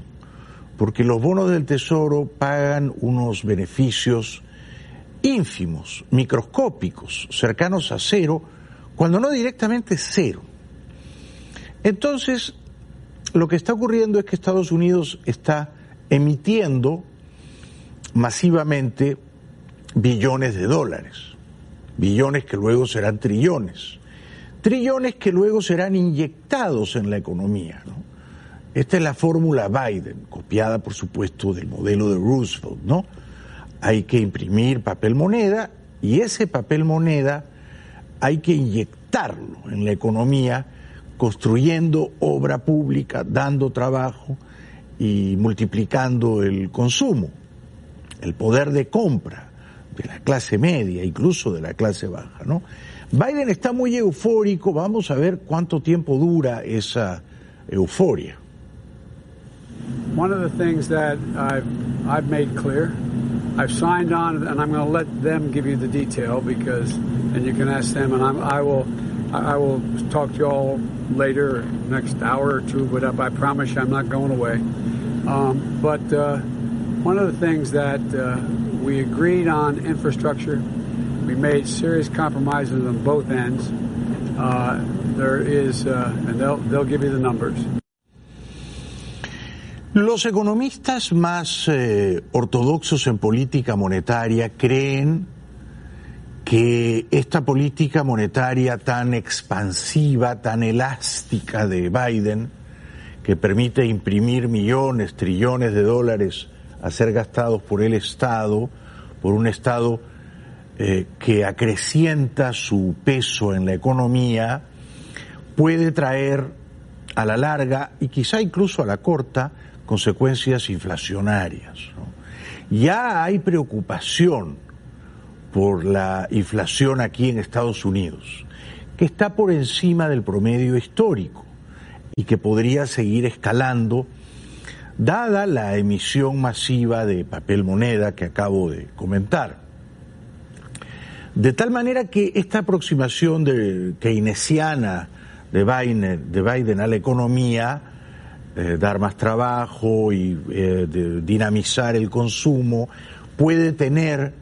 porque 0.77 1.05
los 1.05 1.21
bonos 1.21 1.51
del 1.51 1.65
tesoro 1.65 2.27
pagan 2.27 2.93
unos 3.01 3.45
beneficios 3.45 4.43
ínfimos, 5.23 6.05
microscópicos, 6.11 7.29
cercanos 7.31 7.91
a 7.93 7.99
cero, 7.99 8.43
cuando 8.95 9.21
no 9.21 9.31
directamente 9.31 9.97
cero. 9.97 10.43
Entonces, 11.83 12.55
lo 13.35 13.49
que 13.49 13.57
está 13.57 13.73
ocurriendo 13.73 14.19
es 14.19 14.25
que 14.25 14.37
Estados 14.37 14.73
Unidos 14.73 15.19
está 15.25 15.71
emitiendo 16.11 17.05
masivamente 18.15 19.17
billones 19.95 20.55
de 20.55 20.67
dólares, 20.67 21.37
billones 21.97 22.45
que 22.45 22.57
luego 22.57 22.87
serán 22.87 23.19
trillones, 23.19 23.99
trillones 24.61 25.17
que 25.17 25.33
luego 25.33 25.63
serán 25.63 25.97
inyectados 25.97 26.97
en 26.97 27.11
la 27.11 27.17
economía. 27.17 27.83
Esta 28.75 28.97
es 28.97 29.03
la 29.03 29.15
fórmula 29.15 29.69
Biden, 29.69 30.27
copiada 30.29 30.79
por 30.79 30.95
supuesto 30.95 31.53
del 31.53 31.67
modelo 31.67 32.11
de 32.11 32.17
Roosevelt, 32.17 32.83
¿no? 32.85 33.05
Hay 33.81 34.05
que 34.05 34.19
imprimir 34.19 34.83
papel 34.83 35.15
moneda 35.15 35.71
y 36.03 36.21
ese 36.21 36.47
papel 36.47 36.85
moneda 36.85 37.45
hay 38.21 38.39
que 38.39 38.53
inyectarlo 38.53 39.71
en 39.71 39.85
la 39.85 39.93
economía 39.93 40.67
construyendo 41.19 42.13
obra 42.21 42.65
pública, 42.65 43.25
dando 43.25 43.71
trabajo 43.71 44.39
y 44.99 45.37
multiplicando 45.37 46.43
el 46.43 46.71
consumo, 46.71 47.29
el 48.23 48.35
poder 48.35 48.71
de 48.71 48.89
compra 48.89 49.51
de 49.97 50.05
la 50.05 50.21
clase 50.21 50.57
media, 50.57 51.05
incluso 51.05 51.53
de 51.53 51.61
la 51.61 51.75
clase 51.75 52.07
baja. 52.07 52.45
Biden 53.11 53.49
está 53.49 53.73
muy 53.73 53.97
eufórico, 53.97 54.73
vamos 54.73 55.11
a 55.11 55.15
ver 55.15 55.41
cuánto 55.41 55.81
tiempo 55.81 56.17
dura 56.17 56.63
esa 56.63 57.23
euforia. 57.69 58.37
One 60.15 60.33
of 60.33 60.41
the 60.41 60.51
things 60.51 60.89
that 60.89 61.19
I've, 61.37 61.67
I've 62.09 62.29
made 62.29 62.55
clear, 62.57 62.93
I've 63.57 63.73
signed 63.73 64.13
on, 64.13 64.47
and 64.47 64.61
I'm 64.61 64.71
going 64.73 64.85
to 64.85 64.91
let 64.91 65.07
them 65.23 65.51
give 65.51 65.67
you 65.67 65.77
the 65.77 65.89
detail 65.89 66.41
because, 66.41 66.93
and 67.35 67.45
you 67.47 67.55
can 67.55 67.69
ask 67.69 67.95
them, 67.95 68.13
and 68.13 68.23
I'm, 68.23 68.43
I 68.43 68.61
will, 68.61 68.87
I 69.33 69.57
will 69.57 69.83
talk 70.11 70.33
to 70.33 70.37
you 70.39 70.47
all 70.47 70.81
later, 71.11 71.63
next 71.63 72.23
hour 72.23 72.55
or 72.55 72.61
two. 72.63 72.87
But 72.87 73.05
I 73.05 73.29
promise 73.31 73.71
you, 73.71 73.81
I'm 73.81 73.91
not 73.91 74.09
going 74.09 74.31
away. 74.31 74.55
Um, 74.55 75.79
but 75.83 76.01
uh, 76.13 76.39
one 77.03 77.19
of 77.19 77.27
the 77.33 77.47
things 77.47 77.73
that 77.73 78.01
uh, 78.15 78.41
we 78.83 79.01
agreed 79.01 79.49
on 79.49 79.85
infrastructure, 79.85 80.63
we 81.27 81.35
made 81.35 81.69
serious 81.69 82.09
compromises 82.09 82.87
on 82.87 83.05
both 83.05 83.31
ends. 83.31 83.71
Uh, 84.39 84.83
there 85.17 85.41
is, 85.41 85.87
uh, 85.87 86.13
and 86.27 86.41
they'll 86.41 86.57
they'll 86.57 86.85
give 86.85 87.03
you 87.03 87.11
the 87.11 87.19
numbers. 87.19 87.59
Los 89.95 90.27
economistas 90.27 91.13
más 91.13 91.67
eh, 91.69 92.23
ortodoxos 92.33 93.07
en 93.09 93.19
política 93.19 93.75
monetaria 93.75 94.51
creen 94.51 95.27
que 96.49 97.07
esta 97.11 97.43
política 97.43 98.05
monetaria 98.05 98.79
tan 98.79 99.13
expansiva, 99.13 100.41
tan 100.41 100.63
elástica 100.63 101.67
de 101.67 101.91
Biden, 101.91 102.49
que 103.23 103.37
permite 103.37 103.85
imprimir 103.85 104.49
millones, 104.49 105.13
trillones 105.13 105.75
de 105.75 105.83
dólares 105.83 106.49
a 106.81 106.91
ser 106.91 107.13
gastados 107.13 107.61
por 107.61 107.83
el 107.83 107.93
Estado, 107.93 108.71
por 109.21 109.35
un 109.35 109.47
Estado 109.47 110.01
eh, 110.79 111.05
que 111.19 111.45
acrecienta 111.45 112.55
su 112.55 112.95
peso 113.05 113.55
en 113.55 113.67
la 113.67 113.75
economía, 113.75 114.63
puede 115.55 115.93
traer 115.93 116.47
a 117.15 117.27
la 117.27 117.37
larga 117.37 117.91
y 118.01 118.09
quizá 118.09 118.41
incluso 118.41 118.83
a 118.83 118.87
la 118.87 118.97
corta 118.97 119.53
consecuencias 119.85 120.71
inflacionarias. 120.71 121.79
Ya 122.71 123.23
hay 123.23 123.39
preocupación 123.39 124.68
por 125.53 125.85
la 125.85 126.29
inflación 126.31 127.01
aquí 127.01 127.31
en 127.31 127.39
Estados 127.39 127.85
Unidos, 127.85 128.45
que 128.97 129.05
está 129.05 129.35
por 129.35 129.51
encima 129.51 130.09
del 130.09 130.23
promedio 130.23 130.77
histórico 130.77 131.45
y 132.17 132.25
que 132.25 132.39
podría 132.39 132.87
seguir 132.87 133.25
escalando 133.27 134.07
dada 134.99 135.47
la 135.47 135.77
emisión 135.77 136.41
masiva 136.41 137.07
de 137.07 137.25
papel 137.25 137.65
moneda 137.65 138.15
que 138.15 138.27
acabo 138.27 138.71
de 138.71 138.89
comentar. 138.97 139.61
De 141.35 141.53
tal 141.53 141.71
manera 141.71 142.07
que 142.07 142.33
esta 142.35 142.59
aproximación 142.59 143.45
de 143.45 143.95
keynesiana 144.01 145.09
de 145.53 145.65
Biden, 145.65 146.33
de 146.33 146.43
Biden 146.43 146.81
a 146.81 146.89
la 146.89 146.97
economía, 146.97 147.81
eh, 148.57 148.77
dar 148.79 148.99
más 148.99 149.17
trabajo 149.17 150.13
y 150.13 150.37
eh, 150.51 151.21
dinamizar 151.23 151.95
el 151.95 152.11
consumo, 152.11 152.89
puede 153.37 153.73
tener 153.73 154.33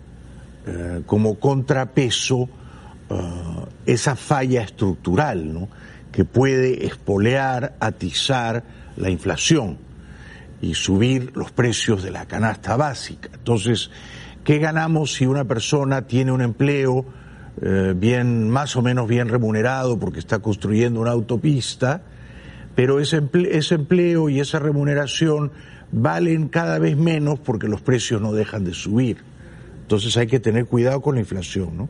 eh, 0.67 1.03
como 1.07 1.39
contrapeso 1.39 2.49
esa 3.87 4.17
falla 4.17 4.63
estructural, 4.63 5.55
¿no? 5.55 5.69
que 6.11 6.25
puede 6.25 6.87
espolear, 6.87 7.77
atizar 7.79 8.65
la 8.97 9.11
inflación 9.11 9.79
y 10.61 10.75
subir 10.75 11.31
los 11.37 11.53
precios 11.53 12.03
de 12.03 12.11
la 12.11 12.27
canasta 12.27 12.77
básica. 12.77 13.31
Entonces, 13.33 13.93
¿qué 14.43 14.59
ganamos 14.59 15.13
si 15.13 15.25
una 15.25 15.45
persona 15.45 16.09
tiene 16.09 16.33
un 16.33 16.43
empleo 16.43 17.07
bien, 17.95 18.51
más 18.51 18.75
o 18.75 18.83
menos 18.83 19.07
bien 19.07 19.29
remunerado 19.29 20.01
porque 20.01 20.19
está 20.19 20.41
construyendo 20.41 21.01
una 21.01 21.13
autopista? 21.13 22.03
pero 22.77 23.01
ese 23.01 23.17
empleo, 23.75 24.29
y 24.29 24.39
esa 24.39 24.59
remuneración 24.61 25.51
valen 25.91 26.49
cada 26.49 26.79
vez 26.79 26.97
menos 26.97 27.41
porque 27.41 27.69
los 27.69 27.81
precios 27.81 28.21
no 28.21 28.33
dejan 28.33 28.65
de 28.65 28.75
subir. 28.75 29.17
Entonces 29.87 30.17
hay 30.17 30.27
que 30.27 30.41
tener 30.41 30.67
cuidado 30.67 31.01
con 31.01 31.15
la 31.15 31.21
inflación. 31.21 31.77
¿no? 31.77 31.89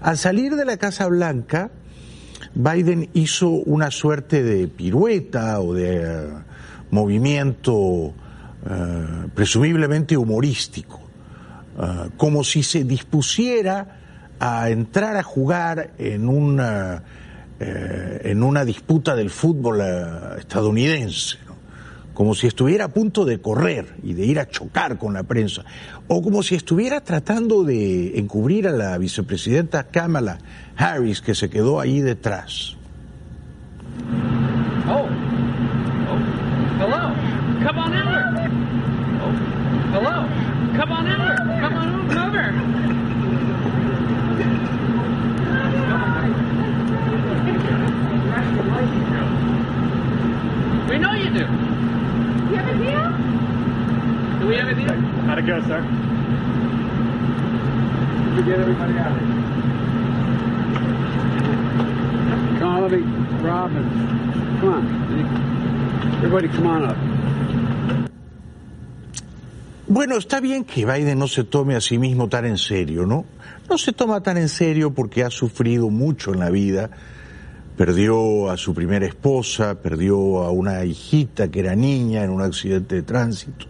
Al 0.00 0.18
salir 0.18 0.56
de 0.56 0.64
la 0.64 0.78
Casa 0.78 1.06
Blanca, 1.06 1.70
Biden 2.56 3.08
hizo 3.14 3.50
una 3.50 3.92
suerte 3.92 4.42
de 4.42 4.66
pirueta 4.66 5.60
o 5.60 5.72
de 5.72 6.02
eh, 6.02 6.28
movimiento 6.90 8.12
eh, 8.68 9.28
presumiblemente 9.32 10.16
humorístico, 10.16 11.00
eh, 11.78 12.10
como 12.16 12.42
si 12.42 12.64
se 12.64 12.82
dispusiera 12.82 14.00
a 14.40 14.68
entrar 14.70 15.16
a 15.16 15.22
jugar 15.22 15.92
en 15.98 16.28
un 16.28 16.60
eh, 16.60 18.20
en 18.24 18.42
una 18.42 18.64
disputa 18.64 19.14
del 19.14 19.30
fútbol 19.30 19.80
estadounidense. 20.36 21.38
Como 22.16 22.34
si 22.34 22.46
estuviera 22.46 22.86
a 22.86 22.88
punto 22.88 23.26
de 23.26 23.42
correr 23.42 23.96
y 24.02 24.14
de 24.14 24.24
ir 24.24 24.40
a 24.40 24.48
chocar 24.48 24.96
con 24.96 25.12
la 25.12 25.24
prensa, 25.24 25.66
o 26.08 26.22
como 26.22 26.42
si 26.42 26.54
estuviera 26.54 27.02
tratando 27.02 27.62
de 27.62 28.18
encubrir 28.18 28.66
a 28.66 28.72
la 28.72 28.96
vicepresidenta 28.96 29.84
Kamala 29.84 30.38
Harris 30.78 31.20
que 31.20 31.34
se 31.34 31.50
quedó 31.50 31.78
ahí 31.78 32.00
detrás. 32.00 32.74
Oh. 34.88 35.02
Oh. 35.02 35.08
Hello. 36.78 37.12
Come 37.62 37.80
on 37.80 37.94
over. 37.94 38.24
Come 41.60 41.76
on 41.76 42.18
over. 42.18 42.54
We 50.88 50.98
know 50.98 51.12
you 51.12 51.30
do. 51.30 51.46
You 52.46 52.54
have 52.54 52.68
a 52.68 52.78
deal? 52.78 53.10
Do 54.38 54.46
we 54.46 54.54
have 54.56 54.68
a 54.68 54.74
How'd 55.26 55.38
it 55.38 55.46
go, 55.46 55.60
sir? 55.62 55.82
We 58.36 58.42
get 58.44 58.60
everybody 58.60 58.96
out. 58.98 59.18
Come 62.58 62.68
on, 62.68 62.82
let 62.82 62.92
me, 62.92 63.02
Robin. 63.42 63.84
Come 64.60 64.68
on. 64.68 64.82
Everybody 66.18 66.48
come 66.48 66.66
on 66.68 66.84
up. 66.84 66.96
Bueno, 69.88 70.16
está 70.16 70.40
bien 70.40 70.64
que 70.64 70.84
Biden 70.84 71.18
no 71.18 71.26
se 71.26 71.44
tome 71.44 71.74
a 71.74 71.80
sí 71.80 71.98
mismo 71.98 72.28
tan 72.28 72.44
en 72.44 72.58
serio, 72.58 73.06
¿no? 73.06 73.24
No 73.68 73.78
se 73.78 73.92
toma 73.92 74.20
tan 74.20 74.36
en 74.36 74.48
serio 74.48 74.92
porque 74.92 75.24
ha 75.24 75.30
sufrido 75.30 75.90
mucho 75.90 76.32
en 76.32 76.40
la 76.40 76.50
vida. 76.50 76.90
Perdió 77.76 78.50
a 78.50 78.56
su 78.56 78.74
primera 78.74 79.06
esposa, 79.06 79.80
perdió 79.80 80.42
a 80.42 80.50
una 80.50 80.84
hijita 80.84 81.48
que 81.48 81.60
era 81.60 81.74
niña 81.74 82.24
en 82.24 82.30
un 82.30 82.42
accidente 82.42 82.96
de 82.96 83.02
tránsito, 83.02 83.66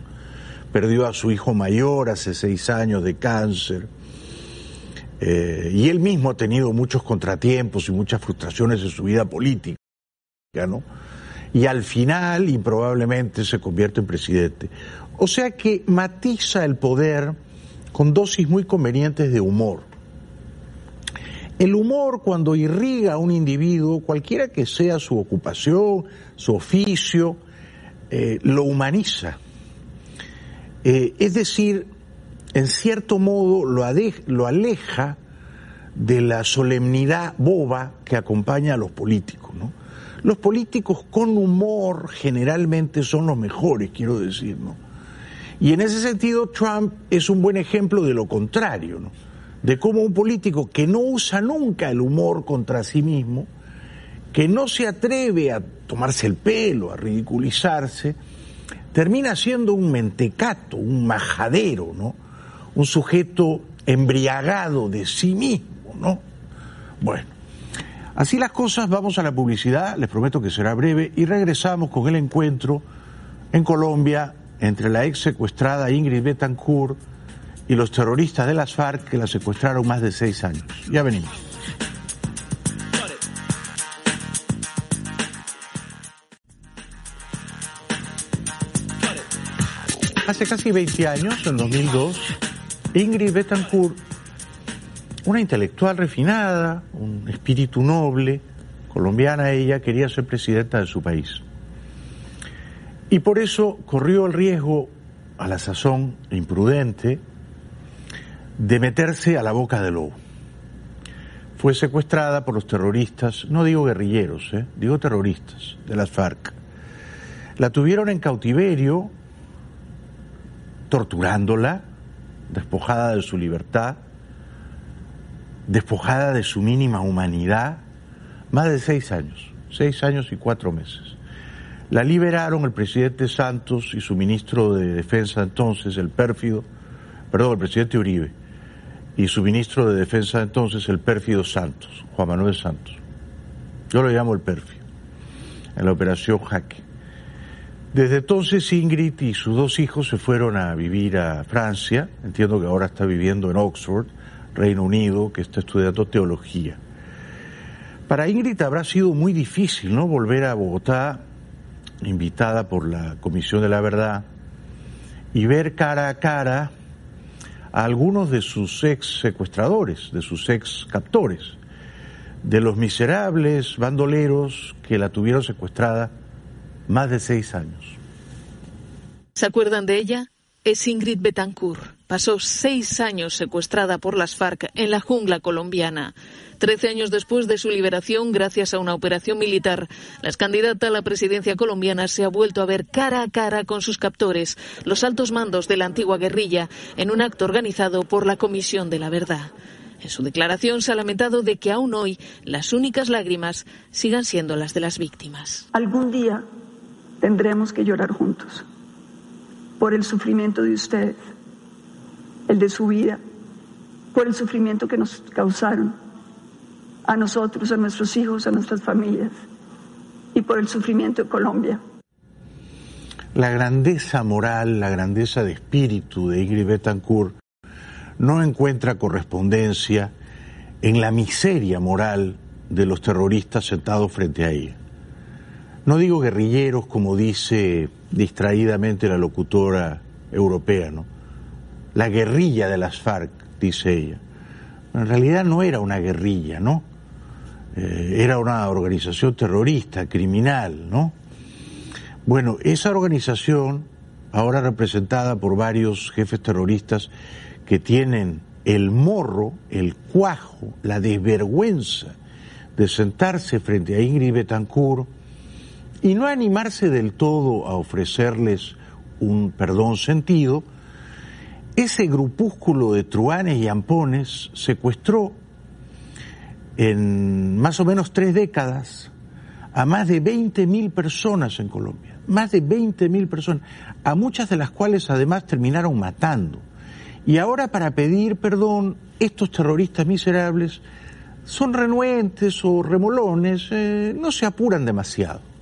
perdió 0.76 1.06
a 1.06 1.14
su 1.14 1.30
hijo 1.30 1.54
mayor 1.54 2.10
hace 2.10 2.34
seis 2.34 2.68
años 2.68 3.02
de 3.02 3.14
cáncer. 3.14 3.88
Eh, 5.22 5.70
y 5.72 5.88
él 5.88 6.00
mismo 6.00 6.28
ha 6.28 6.36
tenido 6.36 6.70
muchos 6.74 7.02
contratiempos 7.02 7.88
y 7.88 7.92
muchas 7.92 8.20
frustraciones 8.20 8.82
en 8.82 8.90
su 8.90 9.04
vida 9.04 9.24
política, 9.24 9.78
¿no? 10.68 10.82
Y 11.54 11.64
al 11.64 11.82
final, 11.82 12.50
improbablemente, 12.50 13.42
se 13.46 13.58
convierte 13.58 14.00
en 14.00 14.06
presidente. 14.06 14.68
O 15.16 15.26
sea 15.26 15.52
que 15.52 15.82
matiza 15.86 16.62
el 16.66 16.76
poder 16.76 17.32
con 17.90 18.12
dosis 18.12 18.46
muy 18.46 18.64
convenientes 18.64 19.32
de 19.32 19.40
humor. 19.40 19.80
El 21.58 21.74
humor 21.74 22.20
cuando 22.22 22.54
irriga 22.54 23.14
a 23.14 23.16
un 23.16 23.30
individuo, 23.30 24.00
cualquiera 24.00 24.48
que 24.48 24.66
sea 24.66 24.98
su 24.98 25.18
ocupación, 25.18 26.04
su 26.34 26.54
oficio, 26.54 27.38
eh, 28.10 28.38
lo 28.42 28.64
humaniza. 28.64 29.38
Eh, 30.88 31.16
es 31.18 31.34
decir, 31.34 31.88
en 32.54 32.68
cierto 32.68 33.18
modo 33.18 33.64
lo, 33.64 34.46
aleja 34.46 35.18
de 35.96 36.20
la 36.20 36.44
solemnidad 36.44 37.34
boba 37.38 37.94
que 38.04 38.14
acompaña 38.14 38.74
a 38.74 38.76
los 38.76 38.92
políticos. 38.92 39.52
¿no? 39.56 39.72
Los 40.22 40.36
políticos 40.38 41.04
con 41.10 41.36
humor 41.38 42.08
generalmente 42.08 43.02
son 43.02 43.26
los 43.26 43.36
mejores, 43.36 43.90
quiero 43.90 44.20
decir. 44.20 44.58
¿no? 44.58 44.76
Y 45.58 45.72
en 45.72 45.80
ese 45.80 46.00
sentido, 46.00 46.50
Trump 46.50 46.92
es 47.10 47.28
un 47.30 47.42
buen 47.42 47.56
ejemplo 47.56 48.02
de 48.02 48.14
lo 48.14 48.26
contrario, 48.26 49.00
¿no? 49.00 49.10
de 49.64 49.80
cómo 49.80 50.02
un 50.02 50.14
político 50.14 50.70
que 50.70 50.86
no 50.86 51.00
usa 51.00 51.40
nunca 51.40 51.90
el 51.90 52.00
humor 52.00 52.44
contra 52.44 52.84
sí 52.84 53.02
mismo, 53.02 53.48
que 54.32 54.46
no 54.46 54.68
se 54.68 54.86
atreve 54.86 55.50
a 55.50 55.60
tomarse 55.88 56.28
el 56.28 56.36
pelo, 56.36 56.92
a 56.92 56.96
ridiculizarse, 56.96 58.14
termina 58.96 59.36
siendo 59.36 59.74
un 59.74 59.92
mentecato, 59.92 60.78
un 60.78 61.06
majadero, 61.06 61.92
¿no? 61.94 62.14
Un 62.74 62.86
sujeto 62.86 63.60
embriagado 63.84 64.88
de 64.88 65.04
sí 65.04 65.34
mismo, 65.34 65.94
¿no? 66.00 66.18
Bueno, 67.02 67.26
así 68.14 68.38
las 68.38 68.52
cosas, 68.52 68.88
vamos 68.88 69.18
a 69.18 69.22
la 69.22 69.32
publicidad, 69.32 69.98
les 69.98 70.08
prometo 70.08 70.40
que 70.40 70.48
será 70.48 70.72
breve, 70.72 71.12
y 71.14 71.26
regresamos 71.26 71.90
con 71.90 72.08
el 72.08 72.16
encuentro 72.16 72.80
en 73.52 73.64
Colombia 73.64 74.32
entre 74.60 74.88
la 74.88 75.04
ex 75.04 75.18
secuestrada 75.18 75.90
Ingrid 75.90 76.22
Betancourt 76.22 76.96
y 77.68 77.74
los 77.74 77.90
terroristas 77.90 78.46
de 78.46 78.54
las 78.54 78.74
FARC 78.74 79.10
que 79.10 79.18
la 79.18 79.26
secuestraron 79.26 79.86
más 79.86 80.00
de 80.00 80.10
seis 80.10 80.42
años. 80.42 80.64
Ya 80.90 81.02
venimos. 81.02 81.30
Hace 90.26 90.44
casi 90.44 90.72
20 90.72 91.06
años, 91.06 91.46
en 91.46 91.56
2002, 91.56 92.20
Ingrid 92.94 93.32
Betancourt, 93.32 93.96
una 95.24 95.40
intelectual 95.40 95.96
refinada, 95.96 96.82
un 96.94 97.28
espíritu 97.28 97.80
noble, 97.80 98.40
colombiana 98.88 99.52
ella, 99.52 99.80
quería 99.80 100.08
ser 100.08 100.26
presidenta 100.26 100.80
de 100.80 100.86
su 100.86 101.00
país. 101.00 101.42
Y 103.08 103.20
por 103.20 103.38
eso 103.38 103.78
corrió 103.86 104.26
el 104.26 104.32
riesgo, 104.32 104.88
a 105.38 105.46
la 105.46 105.60
sazón 105.60 106.16
imprudente, 106.30 107.20
de 108.58 108.80
meterse 108.80 109.38
a 109.38 109.44
la 109.44 109.52
boca 109.52 109.80
del 109.80 109.94
lobo. 109.94 110.12
Fue 111.56 111.72
secuestrada 111.72 112.44
por 112.44 112.54
los 112.54 112.66
terroristas, 112.66 113.46
no 113.48 113.62
digo 113.62 113.84
guerrilleros, 113.84 114.50
¿eh? 114.54 114.66
digo 114.76 114.98
terroristas 114.98 115.76
de 115.86 115.94
las 115.94 116.10
FARC. 116.10 116.52
La 117.58 117.70
tuvieron 117.70 118.08
en 118.08 118.18
cautiverio, 118.18 119.10
torturándola, 120.88 121.82
despojada 122.52 123.14
de 123.16 123.22
su 123.22 123.36
libertad, 123.36 123.96
despojada 125.66 126.32
de 126.32 126.42
su 126.42 126.62
mínima 126.62 127.00
humanidad, 127.00 127.78
más 128.50 128.68
de 128.68 128.78
seis 128.78 129.12
años, 129.12 129.52
seis 129.70 130.02
años 130.02 130.30
y 130.32 130.36
cuatro 130.36 130.72
meses. 130.72 131.16
La 131.90 132.02
liberaron 132.02 132.64
el 132.64 132.72
presidente 132.72 133.28
Santos 133.28 133.92
y 133.94 134.00
su 134.00 134.16
ministro 134.16 134.74
de 134.74 134.94
Defensa 134.94 135.42
entonces, 135.42 135.96
el 135.96 136.08
pérfido, 136.08 136.64
perdón, 137.30 137.52
el 137.52 137.58
presidente 137.58 137.98
Uribe, 137.98 138.32
y 139.16 139.28
su 139.28 139.42
ministro 139.42 139.90
de 139.90 139.98
Defensa 139.98 140.42
entonces, 140.42 140.88
el 140.88 140.98
pérfido 140.98 141.44
Santos, 141.44 142.04
Juan 142.14 142.28
Manuel 142.28 142.54
Santos. 142.54 142.96
Yo 143.88 144.02
lo 144.02 144.08
llamo 144.10 144.34
el 144.34 144.40
pérfido, 144.40 144.84
en 145.76 145.84
la 145.84 145.92
operación 145.92 146.38
Jaque. 146.38 146.85
Desde 147.96 148.18
entonces 148.18 148.70
Ingrid 148.74 149.18
y 149.22 149.32
sus 149.32 149.56
dos 149.56 149.78
hijos 149.78 150.08
se 150.08 150.18
fueron 150.18 150.58
a 150.58 150.74
vivir 150.74 151.16
a 151.16 151.44
Francia, 151.44 152.10
entiendo 152.22 152.60
que 152.60 152.66
ahora 152.66 152.84
está 152.84 153.06
viviendo 153.06 153.50
en 153.50 153.56
Oxford, 153.56 154.04
Reino 154.54 154.82
Unido, 154.82 155.32
que 155.32 155.40
está 155.40 155.60
estudiando 155.60 156.06
teología. 156.06 156.76
Para 158.06 158.28
Ingrid 158.28 158.60
habrá 158.60 158.84
sido 158.84 159.14
muy 159.14 159.32
difícil, 159.32 159.94
¿no? 159.94 160.06
Volver 160.06 160.44
a 160.44 160.52
Bogotá, 160.52 161.20
invitada 162.02 162.68
por 162.68 162.86
la 162.86 163.16
Comisión 163.18 163.62
de 163.62 163.70
la 163.70 163.80
Verdad, 163.80 164.24
y 165.32 165.46
ver 165.46 165.74
cara 165.74 166.10
a 166.10 166.18
cara 166.18 166.72
a 167.72 167.82
algunos 167.82 168.30
de 168.30 168.42
sus 168.42 168.84
ex 168.84 169.20
secuestradores, 169.20 170.10
de 170.12 170.20
sus 170.20 170.50
ex 170.50 170.86
captores, 170.90 171.56
de 172.42 172.60
los 172.60 172.76
miserables 172.76 173.78
bandoleros 173.78 174.76
que 174.86 174.98
la 174.98 175.08
tuvieron 175.08 175.42
secuestrada 175.42 176.10
más 176.88 177.10
de 177.10 177.20
seis 177.20 177.54
años. 177.54 177.84
¿Se 179.34 179.46
acuerdan 179.46 179.86
de 179.86 179.96
ella? 179.98 180.32
Es 180.64 180.88
Ingrid 180.88 181.20
Betancourt. 181.20 181.96
Pasó 182.06 182.38
seis 182.38 183.00
años 183.00 183.34
secuestrada 183.34 183.98
por 183.98 184.16
las 184.16 184.36
FARC 184.36 184.70
en 184.74 184.90
la 184.90 185.00
jungla 185.00 185.40
colombiana. 185.40 186.14
Trece 186.58 186.88
años 186.88 187.10
después 187.10 187.46
de 187.46 187.58
su 187.58 187.68
liberación, 187.68 188.32
gracias 188.32 188.72
a 188.72 188.78
una 188.78 188.94
operación 188.94 189.38
militar, 189.38 189.88
la 190.22 190.32
candidata 190.32 190.86
a 190.86 190.90
la 190.90 191.02
presidencia 191.02 191.54
colombiana 191.54 192.08
se 192.08 192.24
ha 192.24 192.28
vuelto 192.28 192.62
a 192.62 192.66
ver 192.66 192.86
cara 192.86 193.22
a 193.22 193.28
cara 193.28 193.64
con 193.64 193.82
sus 193.82 193.98
captores, 193.98 194.56
los 194.84 195.04
altos 195.04 195.32
mandos 195.32 195.68
de 195.68 195.76
la 195.76 195.84
antigua 195.84 196.16
guerrilla, 196.16 196.70
en 196.96 197.10
un 197.10 197.20
acto 197.20 197.44
organizado 197.44 198.04
por 198.04 198.24
la 198.24 198.36
Comisión 198.36 198.88
de 198.88 198.98
la 198.98 199.10
Verdad. 199.10 199.50
En 200.00 200.08
su 200.08 200.22
declaración 200.22 200.82
se 200.82 200.92
ha 200.92 200.94
lamentado 200.94 201.42
de 201.42 201.56
que 201.56 201.72
aún 201.72 201.92
hoy 201.92 202.18
las 202.44 202.72
únicas 202.72 203.08
lágrimas 203.08 203.66
sigan 203.90 204.24
siendo 204.24 204.56
las 204.56 204.72
de 204.72 204.80
las 204.80 204.98
víctimas. 204.98 205.68
Algún 205.72 206.10
día 206.10 206.44
tendremos 207.20 207.72
que 207.72 207.84
llorar 207.84 208.10
juntos 208.12 208.64
por 209.78 209.94
el 209.94 210.04
sufrimiento 210.04 210.62
de 210.62 210.74
ustedes, 210.74 211.16
el 212.48 212.58
de 212.58 212.68
su 212.68 212.86
vida, 212.86 213.18
por 214.14 214.26
el 214.26 214.34
sufrimiento 214.34 214.88
que 214.88 214.96
nos 214.96 215.22
causaron 215.34 215.94
a 217.04 217.16
nosotros, 217.16 217.70
a 217.72 217.76
nuestros 217.76 218.16
hijos, 218.16 218.46
a 218.46 218.50
nuestras 218.50 218.82
familias 218.82 219.30
y 220.34 220.42
por 220.42 220.58
el 220.58 220.68
sufrimiento 220.68 221.24
de 221.24 221.28
Colombia. 221.28 221.80
La 223.34 223.50
grandeza 223.50 224.22
moral, 224.22 224.80
la 224.80 224.88
grandeza 224.88 225.44
de 225.44 225.52
espíritu 225.52 226.30
de 226.30 226.42
Ingrid 226.42 226.66
Betancourt 226.66 227.36
no 228.18 228.42
encuentra 228.42 228.96
correspondencia 228.96 230.12
en 230.80 231.00
la 231.00 231.10
miseria 231.10 231.80
moral 231.80 232.36
de 232.70 232.86
los 232.86 233.02
terroristas 233.02 233.66
sentados 233.66 234.10
frente 234.12 234.44
a 234.44 234.50
ella. 234.50 234.76
No 235.86 235.98
digo 235.98 236.18
guerrilleros 236.18 236.86
como 236.86 237.14
dice 237.14 237.88
distraídamente 238.10 239.08
la 239.08 239.18
locutora 239.18 240.02
europea, 240.32 240.90
¿no? 240.90 241.04
La 241.94 242.08
guerrilla 242.08 242.68
de 242.68 242.76
las 242.76 242.98
FARC, 243.00 243.30
dice 243.60 243.92
ella. 243.92 244.18
En 244.94 245.06
realidad 245.06 245.44
no 245.44 245.62
era 245.62 245.78
una 245.78 245.98
guerrilla, 245.98 246.58
¿no? 246.58 246.82
Eh, 247.76 248.16
era 248.18 248.38
una 248.40 248.68
organización 248.68 249.36
terrorista, 249.36 250.06
criminal, 250.06 250.90
¿no? 250.90 251.12
Bueno, 252.26 252.58
esa 252.62 252.90
organización, 252.90 253.84
ahora 254.32 254.60
representada 254.60 255.36
por 255.36 255.56
varios 255.56 256.10
jefes 256.10 256.40
terroristas 256.40 257.10
que 257.64 257.78
tienen 257.78 258.40
el 258.64 258.90
morro, 258.90 259.52
el 259.70 259.94
cuajo, 259.94 260.74
la 260.82 260.98
desvergüenza 260.98 262.16
de 262.76 262.88
sentarse 262.88 263.60
frente 263.60 263.94
a 263.94 264.00
Ingrid 264.00 264.32
Betancourt 264.32 265.15
y 266.02 266.14
no 266.14 266.26
animarse 266.26 266.90
del 266.90 267.12
todo 267.12 267.66
a 267.66 267.74
ofrecerles 267.74 268.76
un 269.20 269.50
perdón 269.50 269.96
sentido, 269.96 270.62
ese 271.76 272.06
grupúsculo 272.06 272.92
de 272.92 273.04
truanes 273.04 273.58
y 273.58 273.68
ampones 273.68 274.50
secuestró 274.54 275.32
en 276.76 277.58
más 277.58 277.80
o 277.80 277.84
menos 277.84 278.12
tres 278.12 278.34
décadas 278.34 279.10
a 279.72 279.84
más 279.84 280.08
de 280.08 280.22
20.000 280.22 280.90
personas 280.90 281.60
en 281.60 281.68
Colombia, 281.68 282.18
más 282.26 282.50
de 282.50 282.62
20.000 282.62 283.28
personas, 283.28 283.62
a 284.04 284.14
muchas 284.14 284.48
de 284.48 284.56
las 284.56 284.70
cuales 284.70 285.10
además 285.10 285.46
terminaron 285.46 285.98
matando. 285.98 286.60
Y 287.26 287.38
ahora 287.38 287.68
para 287.68 287.90
pedir 287.90 288.36
perdón, 288.36 288.96
estos 289.18 289.50
terroristas 289.50 290.06
miserables 290.06 290.80
son 291.44 291.74
renuentes 291.74 292.64
o 292.64 292.82
remolones, 292.82 293.68
eh, 293.70 294.14
no 294.18 294.32
se 294.32 294.46
apuran 294.46 294.84
demasiado. 294.84 295.55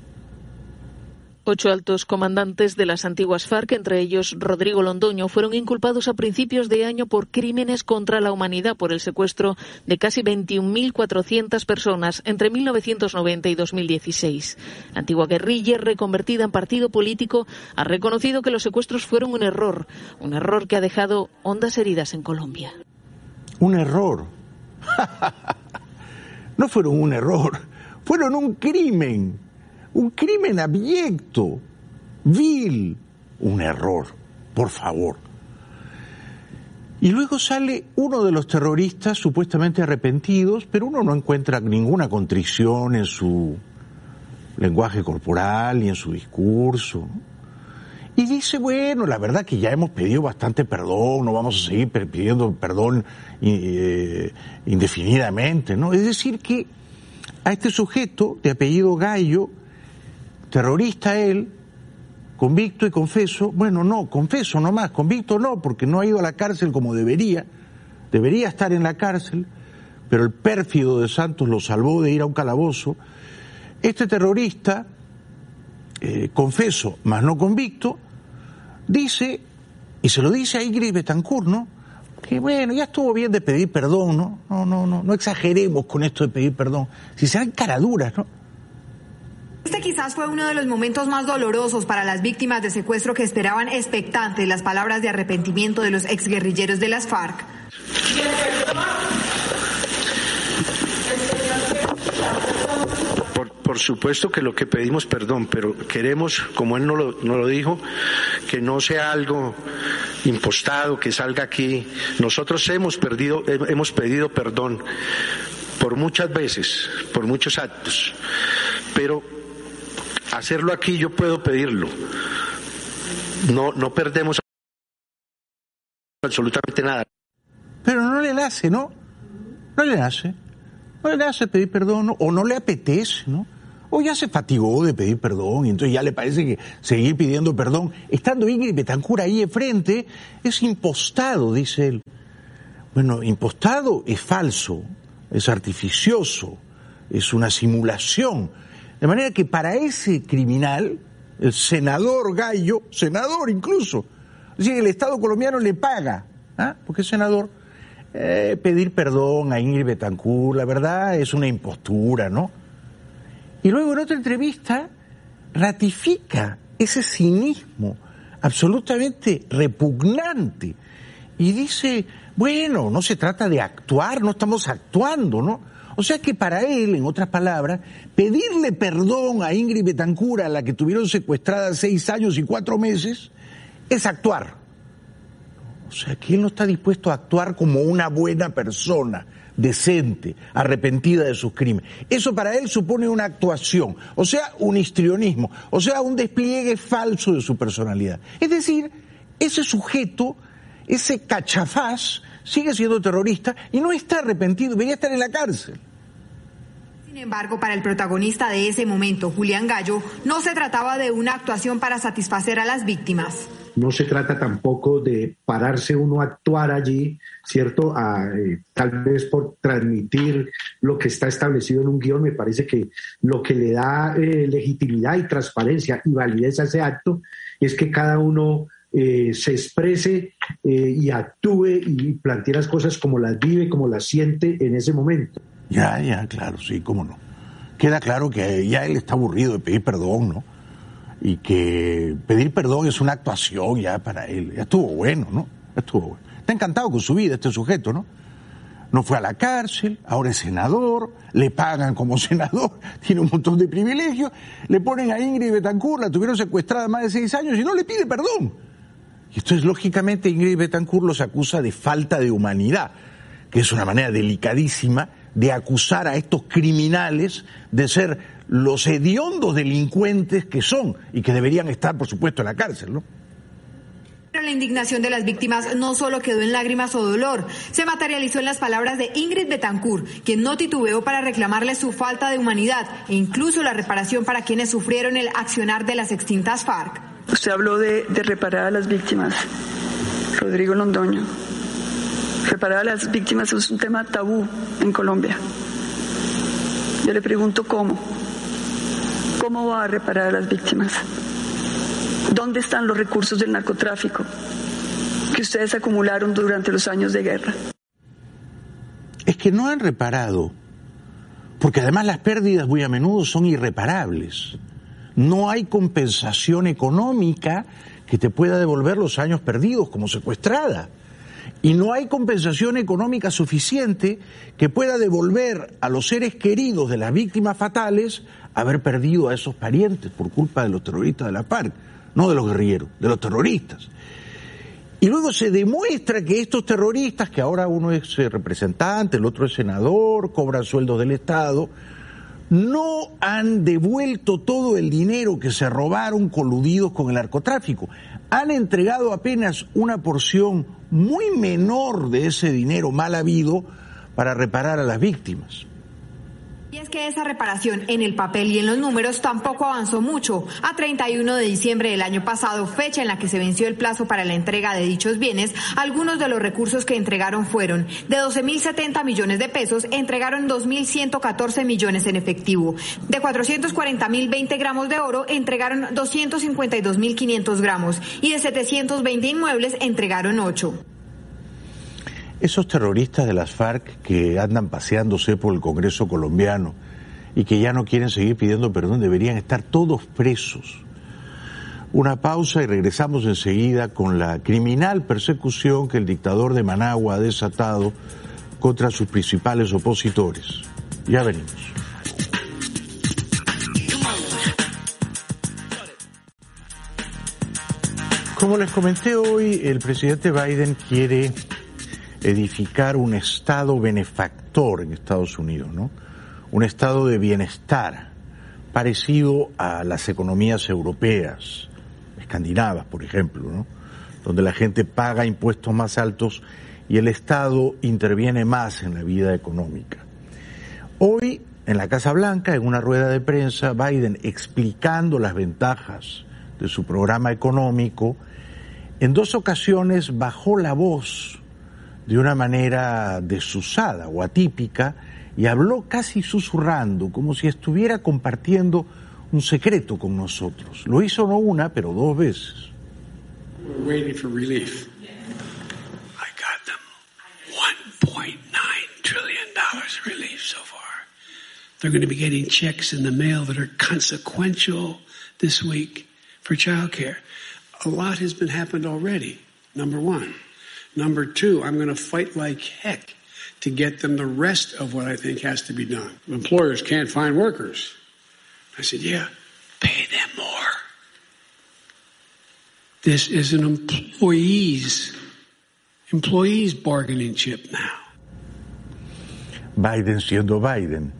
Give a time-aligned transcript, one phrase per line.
[1.47, 6.71] Ocho altos comandantes de las antiguas FARC, entre ellos Rodrigo Londoño, fueron inculpados a principios
[6.71, 12.49] de año por crímenes contra la humanidad por el secuestro de casi 21.400 personas entre
[12.49, 14.57] 1990 y 2016.
[14.95, 19.87] La antigua guerrilla, reconvertida en partido político, ha reconocido que los secuestros fueron un error,
[20.21, 22.73] un error que ha dejado hondas heridas en Colombia.
[23.61, 24.25] Un error.
[26.57, 27.61] no fueron un error,
[28.03, 29.45] fueron un crimen
[29.95, 31.59] un crimen abyecto,
[32.25, 32.97] vil,
[33.41, 34.07] un error,
[34.55, 35.17] por favor.
[37.01, 42.95] Y luego sale uno de los terroristas supuestamente arrepentidos, pero uno no encuentra ninguna contrición
[42.95, 43.57] en su
[44.57, 47.09] lenguaje corporal ni en su discurso.
[48.17, 51.91] Y dice, bueno, la verdad que ya hemos pedido bastante perdón, no vamos a seguir
[51.91, 53.05] pidiendo perdón
[53.43, 54.33] eh,
[54.67, 55.93] indefinidamente, ¿no?
[55.93, 56.67] Es decir, que
[57.43, 59.51] a este sujeto de apellido Gallo,
[60.55, 61.49] terrorista él,
[62.37, 66.35] convicto y confeso, bueno, no, confeso nomás, convicto no, porque no ha ido a la
[66.35, 67.45] cárcel como debería,
[68.13, 69.47] debería estar en la cárcel,
[70.09, 72.97] pero el pérfido de Santos lo salvó de ir a un calabozo.
[73.83, 74.87] Este terrorista,
[76.01, 77.99] eh, confeso, más no convicto,
[78.87, 79.41] dice,
[80.03, 81.67] y se lo dice a Ingrid Betancourt, ¿no?
[82.23, 84.39] Que bueno, ya estuvo bien de pedir perdón, ¿no?
[84.49, 86.87] No, no, no, exageremos con esto de pedir perdón.
[87.17, 88.44] Si sean caraduras, ¿no?
[89.65, 93.23] Este quizás fue uno de los momentos más dolorosos para las víctimas de secuestro que
[93.23, 97.45] esperaban expectantes las palabras de arrepentimiento de los exguerrilleros de las FARC.
[103.63, 107.47] Por, supuesto que lo que pedimos perdón, pero queremos, como él no lo, no lo
[107.49, 107.81] dijo,
[108.49, 109.55] que no sea algo
[110.27, 111.87] impostado, que salga aquí.
[112.21, 114.83] Nosotros hemos perdido, hemos pedido perdón
[115.81, 118.15] por muchas veces, por muchos actos,
[118.95, 119.23] pero
[120.37, 121.89] hacerlo aquí yo puedo pedirlo.
[123.53, 124.39] No, no perdemos
[126.23, 127.05] absolutamente nada.
[127.85, 128.93] Pero no le hace, ¿no?
[129.77, 130.35] No le hace.
[131.03, 133.47] No le hace pedir perdón, o no le apetece, ¿no?
[133.91, 137.55] O ya se fatigó de pedir perdón y entonces ya le parece que seguir pidiendo
[137.55, 140.07] perdón, estando Ingrid Betancur ahí enfrente,
[140.43, 142.03] es impostado, dice él.
[142.95, 144.83] Bueno, impostado es falso,
[145.31, 146.57] es artificioso,
[147.11, 148.51] es una simulación
[149.05, 150.99] de manera que para ese criminal,
[151.39, 154.07] el senador Gallo, senador incluso,
[154.53, 156.25] es decir, el Estado colombiano le paga,
[156.57, 156.77] ¿ah?
[156.87, 157.51] porque es senador,
[158.15, 162.51] eh, pedir perdón a Ingrid Betancourt, la verdad es una impostura, ¿no?
[163.63, 164.89] Y luego en otra entrevista
[165.53, 167.99] ratifica ese cinismo
[168.41, 170.77] absolutamente repugnante
[171.37, 175.74] y dice, bueno, no se trata de actuar, no estamos actuando, ¿no?
[175.97, 177.81] O sea que para él, en otras palabras,
[178.15, 183.31] pedirle perdón a Ingrid Betancur, a la que tuvieron secuestrada seis años y cuatro meses,
[183.89, 184.57] es actuar.
[185.89, 189.27] O sea que él no está dispuesto a actuar como una buena persona,
[189.57, 191.91] decente, arrepentida de sus crímenes.
[192.11, 197.33] Eso para él supone una actuación, o sea, un histrionismo, o sea, un despliegue falso
[197.33, 198.19] de su personalidad.
[198.41, 198.91] Es decir,
[199.39, 200.37] ese sujeto,
[200.87, 205.81] ese cachafaz, sigue siendo terrorista y no está arrepentido, debería estar en la cárcel.
[207.07, 211.35] Sin embargo, para el protagonista de ese momento, Julián Gallo, no se trataba de una
[211.35, 213.49] actuación para satisfacer a las víctimas.
[213.77, 217.95] No se trata tampoco de pararse uno a actuar allí, ¿cierto?
[217.97, 222.23] Eh, tal vez por transmitir lo que está establecido en un guion.
[222.23, 222.89] Me parece que
[223.23, 227.23] lo que le da eh, legitimidad y transparencia y validez a ese acto
[227.59, 233.19] es que cada uno eh, se exprese eh, y actúe y plantee las cosas como
[233.19, 235.43] las vive, como las siente en ese momento.
[235.69, 237.19] Ya, ya, claro, sí, cómo no.
[237.77, 240.45] Queda claro que ya él está aburrido de pedir perdón, ¿no?
[241.21, 244.53] Y que pedir perdón es una actuación ya para él.
[244.55, 245.49] Ya estuvo bueno, ¿no?
[245.75, 246.25] Ya estuvo bueno.
[246.39, 248.07] Está encantado con su vida este sujeto, ¿no?
[248.93, 253.59] No fue a la cárcel, ahora es senador, le pagan como senador, tiene un montón
[253.59, 254.31] de privilegios,
[254.69, 257.85] le ponen a Ingrid Betancourt, la tuvieron secuestrada más de seis años y no le
[257.85, 258.53] pide perdón.
[259.35, 262.93] Y entonces, lógicamente, Ingrid Betancourt los acusa de falta de humanidad,
[263.51, 270.45] que es una manera delicadísima de acusar a estos criminales de ser los hediondos delincuentes
[270.45, 273.03] que son y que deberían estar, por supuesto, en la cárcel, ¿no?
[274.33, 278.45] La indignación de las víctimas no solo quedó en lágrimas o dolor, se materializó en
[278.45, 283.15] las palabras de Ingrid Betancourt, quien no titubeó para reclamarle su falta de humanidad e
[283.15, 287.14] incluso la reparación para quienes sufrieron el accionar de las extintas FARC.
[287.33, 289.35] Usted habló de, reparar a las víctimas,
[290.39, 291.23] Rodrigo Londoño.
[292.49, 294.47] Reparar a las víctimas es un tema tabú
[294.81, 295.37] en Colombia.
[297.07, 297.99] Yo le pregunto cómo.
[299.41, 300.93] ¿Cómo va a reparar a las víctimas?
[302.33, 304.25] ¿Dónde están los recursos del narcotráfico
[305.35, 307.55] que ustedes acumularon durante los años de guerra?
[309.27, 310.53] Es que no han reparado,
[311.59, 314.59] porque además las pérdidas muy a menudo son irreparables.
[315.17, 317.67] No hay compensación económica
[318.07, 320.89] que te pueda devolver los años perdidos como secuestrada.
[321.63, 324.19] Y no hay compensación económica suficiente
[324.57, 328.23] que pueda devolver a los seres queridos de las víctimas fatales
[328.55, 331.73] haber perdido a esos parientes por culpa de los terroristas de la FARC,
[332.15, 333.89] no de los guerrilleros, de los terroristas.
[335.01, 339.45] Y luego se demuestra que estos terroristas, que ahora uno es eh, representante, el otro
[339.45, 341.69] es senador, cobran sueldos del Estado,
[342.51, 347.89] no han devuelto todo el dinero que se robaron coludidos con el narcotráfico.
[348.31, 353.65] Han entregado apenas una porción muy menor de ese dinero mal habido
[354.15, 355.67] para reparar a las víctimas.
[356.95, 360.47] Que esa reparación en el papel y en los números tampoco avanzó mucho.
[360.63, 364.07] A 31 de diciembre del año pasado, fecha en la que se venció el plazo
[364.07, 369.03] para la entrega de dichos bienes, algunos de los recursos que entregaron fueron de 12.070
[369.03, 372.77] millones de pesos, entregaron 2.114 millones en efectivo.
[373.09, 380.94] De 440.020 gramos de oro, entregaron 252.500 gramos y de 720 inmuebles entregaron 8.
[382.41, 386.75] Esos terroristas de las FARC que andan paseándose por el Congreso colombiano
[387.35, 390.85] y que ya no quieren seguir pidiendo perdón deberían estar todos presos.
[391.93, 397.21] Una pausa y regresamos enseguida con la criminal persecución que el dictador de Managua ha
[397.21, 397.93] desatado
[398.59, 400.63] contra sus principales opositores.
[401.07, 401.53] Ya venimos.
[408.41, 411.33] Como les comenté hoy, el presidente Biden quiere
[412.25, 415.91] edificar un estado benefactor en Estados Unidos, ¿no?
[416.51, 418.11] Un estado de bienestar
[418.73, 421.69] parecido a las economías europeas,
[422.19, 423.67] escandinavas, por ejemplo, ¿no?
[424.25, 426.43] Donde la gente paga impuestos más altos
[426.89, 429.99] y el Estado interviene más en la vida económica.
[430.99, 436.25] Hoy, en la Casa Blanca, en una rueda de prensa, Biden explicando las ventajas
[436.59, 438.17] de su programa económico,
[439.01, 441.44] en dos ocasiones bajó la voz
[442.07, 444.95] de una manera desusada o atípica
[445.37, 448.87] y habló casi susurrando, como si estuviera compartiendo
[449.33, 450.87] un secreto con nosotros.
[450.87, 452.71] Lo hizo no una, pero dos veces.
[453.67, 454.89] We're waiting for relief.
[455.03, 456.79] I got them.
[458.01, 458.39] $1.9
[459.03, 459.49] trillion
[460.07, 460.81] relief so far.
[461.81, 465.01] They're going to be getting checks in the mail that are consequential
[465.39, 466.07] this week
[466.43, 467.17] for childcare.
[467.85, 469.39] A lot has been happened already,
[469.75, 470.35] number one.
[470.97, 473.15] Number two, I'm going to fight like heck
[473.61, 476.19] to get them the rest of what I think has to be done.
[476.29, 477.93] Employers can't find workers.
[478.79, 479.27] I said, yeah,
[479.81, 480.73] pay them more.
[483.03, 485.15] This is an employees,
[486.13, 488.01] employees bargaining chip now.
[489.77, 491.13] Biden siendo Biden.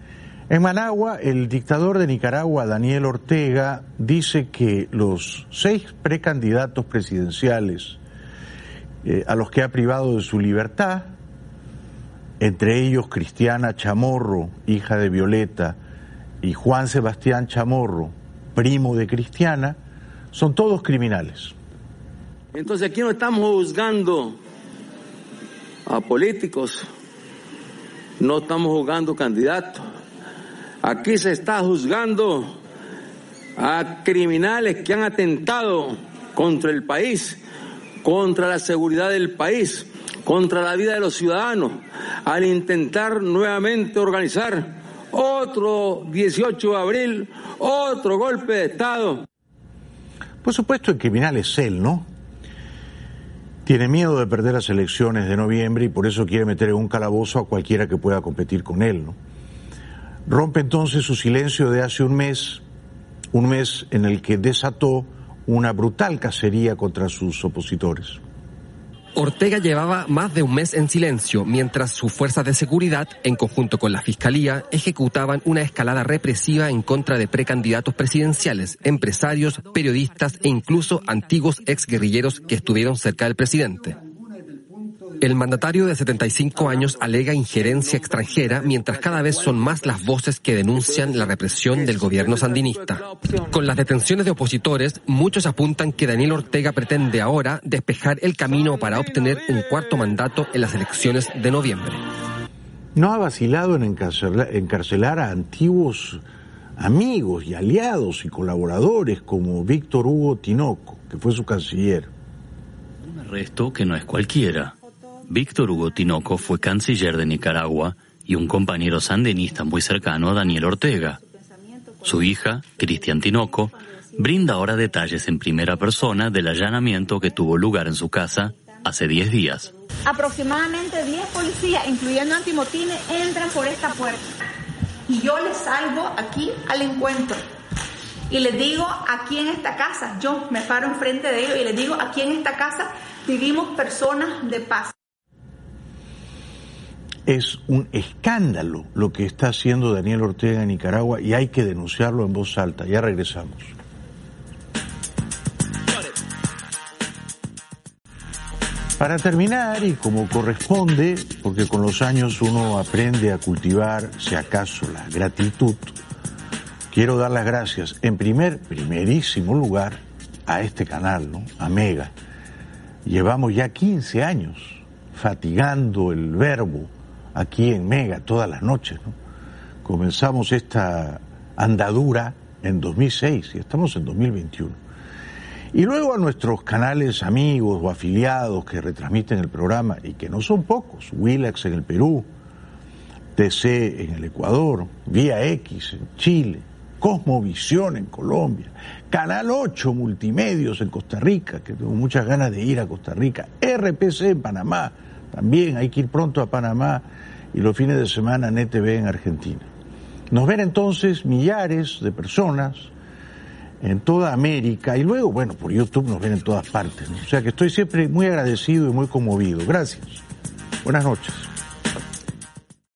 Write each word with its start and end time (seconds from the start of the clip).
En 0.51 0.63
Managua, 0.63 1.19
el 1.21 1.49
dictador 1.49 1.99
de 1.99 2.07
Nicaragua, 2.07 2.67
Daniel 2.67 3.07
Ortega, 3.07 3.83
dice 3.99 4.49
que 4.51 4.89
los 4.93 5.47
seis 5.51 5.95
precandidatos 6.03 6.85
presidenciales 6.85 7.99
eh, 9.05 9.25
a 9.27 9.35
los 9.35 9.51
que 9.51 9.63
ha 9.63 9.69
privado 9.69 10.17
de 10.17 10.23
su 10.23 10.41
libertad, 10.41 11.03
entre 12.41 12.81
ellos 12.81 13.09
Cristiana 13.09 13.77
Chamorro, 13.77 14.49
hija 14.67 14.97
de 14.97 15.11
Violeta, 15.11 15.77
y 16.41 16.53
Juan 16.53 16.89
Sebastián 16.89 17.47
Chamorro, 17.47 18.11
primo 18.55 18.97
de 18.97 19.07
Cristiana, 19.07 19.77
son 20.31 20.55
todos 20.55 20.83
criminales. 20.83 21.55
Entonces 22.55 22.91
aquí 22.91 23.01
no 23.01 23.11
estamos 23.11 23.41
juzgando 23.41 24.37
a 25.87 26.01
políticos, 26.01 26.87
no 28.21 28.39
estamos 28.39 28.73
juzgando 28.73 29.15
candidatos, 29.15 29.83
aquí 30.83 31.19
se 31.19 31.33
está 31.33 31.61
juzgando 31.61 32.61
a 33.57 34.03
criminales 34.05 34.83
que 34.83 34.95
han 34.95 35.03
atentado 35.03 35.97
contra 36.35 36.71
el 36.71 36.85
país 36.85 37.44
contra 38.05 38.49
la 38.49 38.61
seguridad 38.61 39.11
del 39.11 39.33
país, 39.33 39.87
contra 40.23 40.63
la 40.63 40.77
vida 40.77 40.95
de 40.95 41.01
los 41.01 41.17
ciudadanos 41.17 41.73
al 42.25 42.45
intentar 42.45 43.21
nuevamente 43.23 43.99
organizar 43.99 44.83
otro 45.11 46.07
18 46.11 46.71
de 46.71 46.77
abril, 46.77 47.29
otro 47.59 48.19
golpe 48.19 48.53
de 48.53 48.65
Estado. 48.67 49.25
Por 50.43 50.53
supuesto, 50.53 50.91
el 50.91 50.99
criminal 50.99 51.37
es 51.37 51.59
él, 51.59 51.83
¿no? 51.83 52.05
Tiene 53.65 53.89
miedo 53.89 54.19
de 54.19 54.27
perder 54.27 54.53
las 54.53 54.69
elecciones 54.69 55.27
de 55.27 55.37
noviembre 55.37 55.87
y 55.87 55.89
por 55.89 56.07
eso 56.07 56.27
quiere 56.27 56.45
meter 56.45 56.69
en 56.69 56.75
un 56.75 56.89
calabozo 56.89 57.39
a 57.39 57.47
cualquiera 57.47 57.89
que 57.89 57.97
pueda 57.97 58.21
competir 58.21 58.63
con 58.63 58.83
él, 58.83 59.07
¿no? 59.07 59.15
Rompe 60.27 60.61
entonces 60.61 61.05
su 61.05 61.15
silencio 61.15 61.71
de 61.71 61.83
hace 61.83 62.03
un 62.03 62.15
mes, 62.15 62.61
un 63.33 63.49
mes 63.49 63.87
en 63.91 64.05
el 64.05 64.21
que 64.21 64.37
desató 64.37 65.07
una 65.47 65.73
brutal 65.73 66.19
cacería 66.21 66.77
contra 66.77 67.09
sus 67.09 67.45
opositores. 67.45 68.21
Ortega 69.17 69.59
llevaba 69.59 70.07
más 70.09 70.35
de 70.35 70.43
un 70.43 70.55
mes 70.55 70.75
en 70.75 70.89
silencio, 70.89 71.45
mientras 71.45 71.93
sus 71.93 72.13
fuerzas 72.13 72.45
de 72.45 72.53
seguridad, 72.53 73.09
en 73.23 73.37
conjunto 73.37 73.79
con 73.79 73.93
la 73.93 74.03
Fiscalía, 74.03 74.65
ejecutaban 74.73 75.41
una 75.45 75.63
escalada 75.63 76.03
represiva 76.03 76.69
en 76.69 76.83
contra 76.83 77.17
de 77.17 77.29
precandidatos 77.29 77.95
presidenciales, 77.95 78.77
empresarios, 78.83 79.61
periodistas 79.73 80.41
e 80.43 80.49
incluso 80.49 81.01
antiguos 81.07 81.63
exguerrilleros 81.67 82.41
que 82.41 82.57
estuvieron 82.57 82.97
cerca 82.97 83.27
del 83.27 83.37
presidente. 83.37 83.97
El 85.21 85.35
mandatario 85.35 85.87
de 85.87 85.95
75 85.95 86.69
años 86.69 86.99
alega 87.01 87.35
injerencia 87.35 87.97
extranjera 87.97 88.63
mientras 88.63 88.99
cada 88.99 89.23
vez 89.23 89.37
son 89.37 89.59
más 89.59 89.87
las 89.87 90.05
voces 90.05 90.41
que 90.41 90.55
denuncian 90.55 91.19
la 91.19 91.27
represión 91.27 91.87
del 91.87 91.99
gobierno 91.99 92.37
sandinista. 92.37 93.01
Con 93.51 93.67
las 93.67 93.77
detenciones 93.77 94.25
de 94.25 94.33
opositores, 94.33 95.01
muchos 95.07 95.47
apuntan 95.47 95.93
que 95.93 96.07
Daniel 96.07 96.33
Ortega 96.33 96.73
pretende 96.73 97.21
ahora 97.21 97.61
despejar 97.65 98.19
el 98.23 98.37
camino 98.37 98.79
para 98.79 99.01
obtener 99.01 99.39
un 99.49 99.63
cuarto 99.69 99.97
mandato 99.97 100.47
en 100.53 100.61
las 100.61 100.75
elecciones 100.75 101.29
de 101.35 101.51
noviembre. 101.51 101.95
No 102.95 103.13
ha 103.13 103.19
vacilado 103.19 103.77
en 103.77 103.83
encarcelar, 103.83 104.55
encarcelar 104.55 105.19
a 105.19 105.31
antiguos 105.31 106.21
amigos 106.77 107.45
y 107.45 107.55
aliados 107.55 108.25
y 108.25 108.29
colaboradores 108.29 109.23
como 109.23 109.65
Víctor 109.65 110.07
Hugo 110.07 110.37
Tinoco, 110.37 110.99
que 111.11 111.17
fue 111.19 111.33
su 111.33 111.45
canciller. 111.45 112.09
Un 113.13 113.21
arresto 113.21 113.73
que 113.73 113.85
no 113.85 113.97
es 113.97 114.05
cualquiera. 114.05 114.75
Víctor 115.29 115.71
Hugo 115.71 115.91
Tinoco 115.91 116.39
fue 116.39 116.61
canciller 116.61 117.17
de 117.17 117.27
Nicaragua 117.27 117.97
y 118.25 118.35
un 118.35 118.47
compañero 118.47 119.01
sandinista 119.01 119.65
muy 119.65 119.83
cercano 119.83 120.31
a 120.31 120.35
Daniel 120.35 120.65
Ortega. 120.65 121.21
Su 122.03 122.23
hija, 122.23 122.63
Cristian 122.77 123.21
Tinoco, 123.21 123.71
brinda 124.19 124.55
ahora 124.55 124.77
detalles 124.77 125.29
en 125.29 125.39
primera 125.39 125.77
persona 125.77 126.31
del 126.31 126.49
allanamiento 126.49 127.21
que 127.21 127.31
tuvo 127.31 127.57
lugar 127.57 127.87
en 127.87 127.95
su 127.95 128.09
casa 128.09 128.53
hace 128.85 129.09
10 129.09 129.31
días. 129.31 129.75
Aproximadamente 130.05 131.05
10 131.05 131.27
policías, 131.29 131.89
incluyendo 131.89 132.35
antimotines, 132.35 132.99
entran 133.11 133.49
por 133.51 133.67
esta 133.67 133.89
puerta. 133.95 134.21
Y 135.09 135.21
yo 135.21 135.39
les 135.39 135.57
salgo 135.57 136.07
aquí 136.17 136.51
al 136.69 136.83
encuentro. 136.83 137.37
Y 138.31 138.41
les 138.41 138.59
digo, 138.59 138.87
aquí 139.09 139.39
en 139.39 139.49
esta 139.49 139.77
casa, 139.77 140.19
yo 140.21 140.49
me 140.51 140.61
paro 140.63 140.87
enfrente 140.87 141.29
de 141.29 141.45
ellos 141.45 141.59
y 141.61 141.65
les 141.65 141.77
digo, 141.77 141.95
aquí 141.95 142.23
en 142.23 142.33
esta 142.33 142.57
casa 142.57 142.91
vivimos 143.27 143.77
personas 143.77 144.49
de 144.51 144.61
paz. 144.61 144.94
Es 147.27 147.59
un 147.69 147.89
escándalo 147.93 148.85
lo 148.95 149.13
que 149.13 149.25
está 149.25 149.49
haciendo 149.49 149.95
Daniel 149.95 150.23
Ortega 150.23 150.63
en 150.63 150.69
Nicaragua 150.69 151.21
y 151.21 151.33
hay 151.33 151.49
que 151.49 151.65
denunciarlo 151.65 152.25
en 152.27 152.33
voz 152.33 152.59
alta. 152.59 152.87
Ya 152.87 153.01
regresamos. 153.01 153.57
Para 158.99 159.17
terminar, 159.17 159.83
y 159.83 159.95
como 159.95 160.29
corresponde, 160.29 161.17
porque 161.43 161.67
con 161.67 161.83
los 161.83 162.01
años 162.01 162.41
uno 162.41 162.79
aprende 162.79 163.33
a 163.33 163.39
cultivar, 163.39 164.09
si 164.19 164.35
acaso, 164.35 164.87
la 164.93 165.05
gratitud, 165.13 165.75
quiero 166.93 167.17
dar 167.17 167.31
las 167.33 167.45
gracias 167.45 167.97
en 168.03 168.17
primer, 168.17 168.61
primerísimo 168.61 169.55
lugar 169.55 169.99
a 170.47 170.61
este 170.61 170.87
canal, 170.87 171.31
¿no? 171.31 171.43
A 171.59 171.69
Mega. 171.69 172.13
Llevamos 173.05 173.55
ya 173.55 173.71
15 173.71 174.23
años 174.23 174.85
fatigando 175.15 176.13
el 176.13 176.37
verbo 176.37 176.89
aquí 177.35 177.73
en 177.73 177.89
Mega 177.89 178.21
todas 178.21 178.49
las 178.49 178.63
noches. 178.63 178.99
¿no? 179.05 179.13
Comenzamos 179.83 180.53
esta 180.53 181.21
andadura 181.57 182.35
en 182.63 182.81
2006 182.81 183.55
y 183.55 183.59
estamos 183.59 183.95
en 183.97 184.05
2021. 184.05 184.85
Y 185.75 185.83
luego 185.83 186.15
a 186.15 186.19
nuestros 186.19 186.63
canales 186.63 187.25
amigos 187.25 187.81
o 187.83 187.91
afiliados 187.91 188.65
que 188.65 188.81
retransmiten 188.81 189.39
el 189.39 189.49
programa, 189.49 189.97
y 190.05 190.15
que 190.15 190.29
no 190.29 190.41
son 190.41 190.63
pocos, 190.63 191.11
Willax 191.13 191.67
en 191.67 191.75
el 191.75 191.83
Perú, 191.83 192.25
TC 193.35 193.65
en 194.01 194.15
el 194.15 194.25
Ecuador, 194.25 194.87
Vía 195.07 195.45
X 195.45 195.95
en 195.95 196.09
Chile, 196.17 196.61
Cosmovisión 197.01 197.97
en 197.97 198.07
Colombia, 198.07 198.71
Canal 199.11 199.51
8 199.51 199.93
Multimedios 199.93 200.81
en 200.81 200.91
Costa 200.91 201.19
Rica, 201.19 201.61
que 201.61 201.75
tengo 201.75 201.91
muchas 201.91 202.25
ganas 202.25 202.53
de 202.53 202.63
ir 202.63 202.79
a 202.79 202.87
Costa 202.87 203.13
Rica, 203.13 203.49
RPC 203.61 204.21
en 204.23 204.43
Panamá, 204.43 204.93
también 205.35 205.77
hay 205.77 205.89
que 205.89 206.01
ir 206.01 206.09
pronto 206.09 206.41
a 206.41 206.47
Panamá 206.47 207.03
y 207.53 207.61
los 207.61 207.77
fines 207.77 207.97
de 207.99 208.07
semana 208.07 208.49
NTV 208.49 208.99
en 208.99 209.07
Argentina. 209.07 209.61
Nos 210.31 210.47
ven 210.47 210.61
entonces 210.61 211.25
millares 211.25 211.99
de 212.01 212.13
personas 212.13 212.77
en 213.83 214.01
toda 214.01 214.33
América 214.33 214.97
y 214.97 215.03
luego, 215.03 215.33
bueno, 215.33 215.55
por 215.55 215.73
YouTube 215.73 216.09
nos 216.09 216.21
ven 216.21 216.33
en 216.33 216.41
todas 216.41 216.69
partes. 216.71 217.09
O 217.11 217.29
sea 217.29 217.43
que 217.43 217.49
estoy 217.49 217.71
siempre 217.71 218.09
muy 218.09 218.27
agradecido 218.27 218.89
y 218.89 218.93
muy 218.93 219.07
conmovido. 219.07 219.61
Gracias. 219.67 220.03
Buenas 220.85 221.05
noches. 221.05 221.35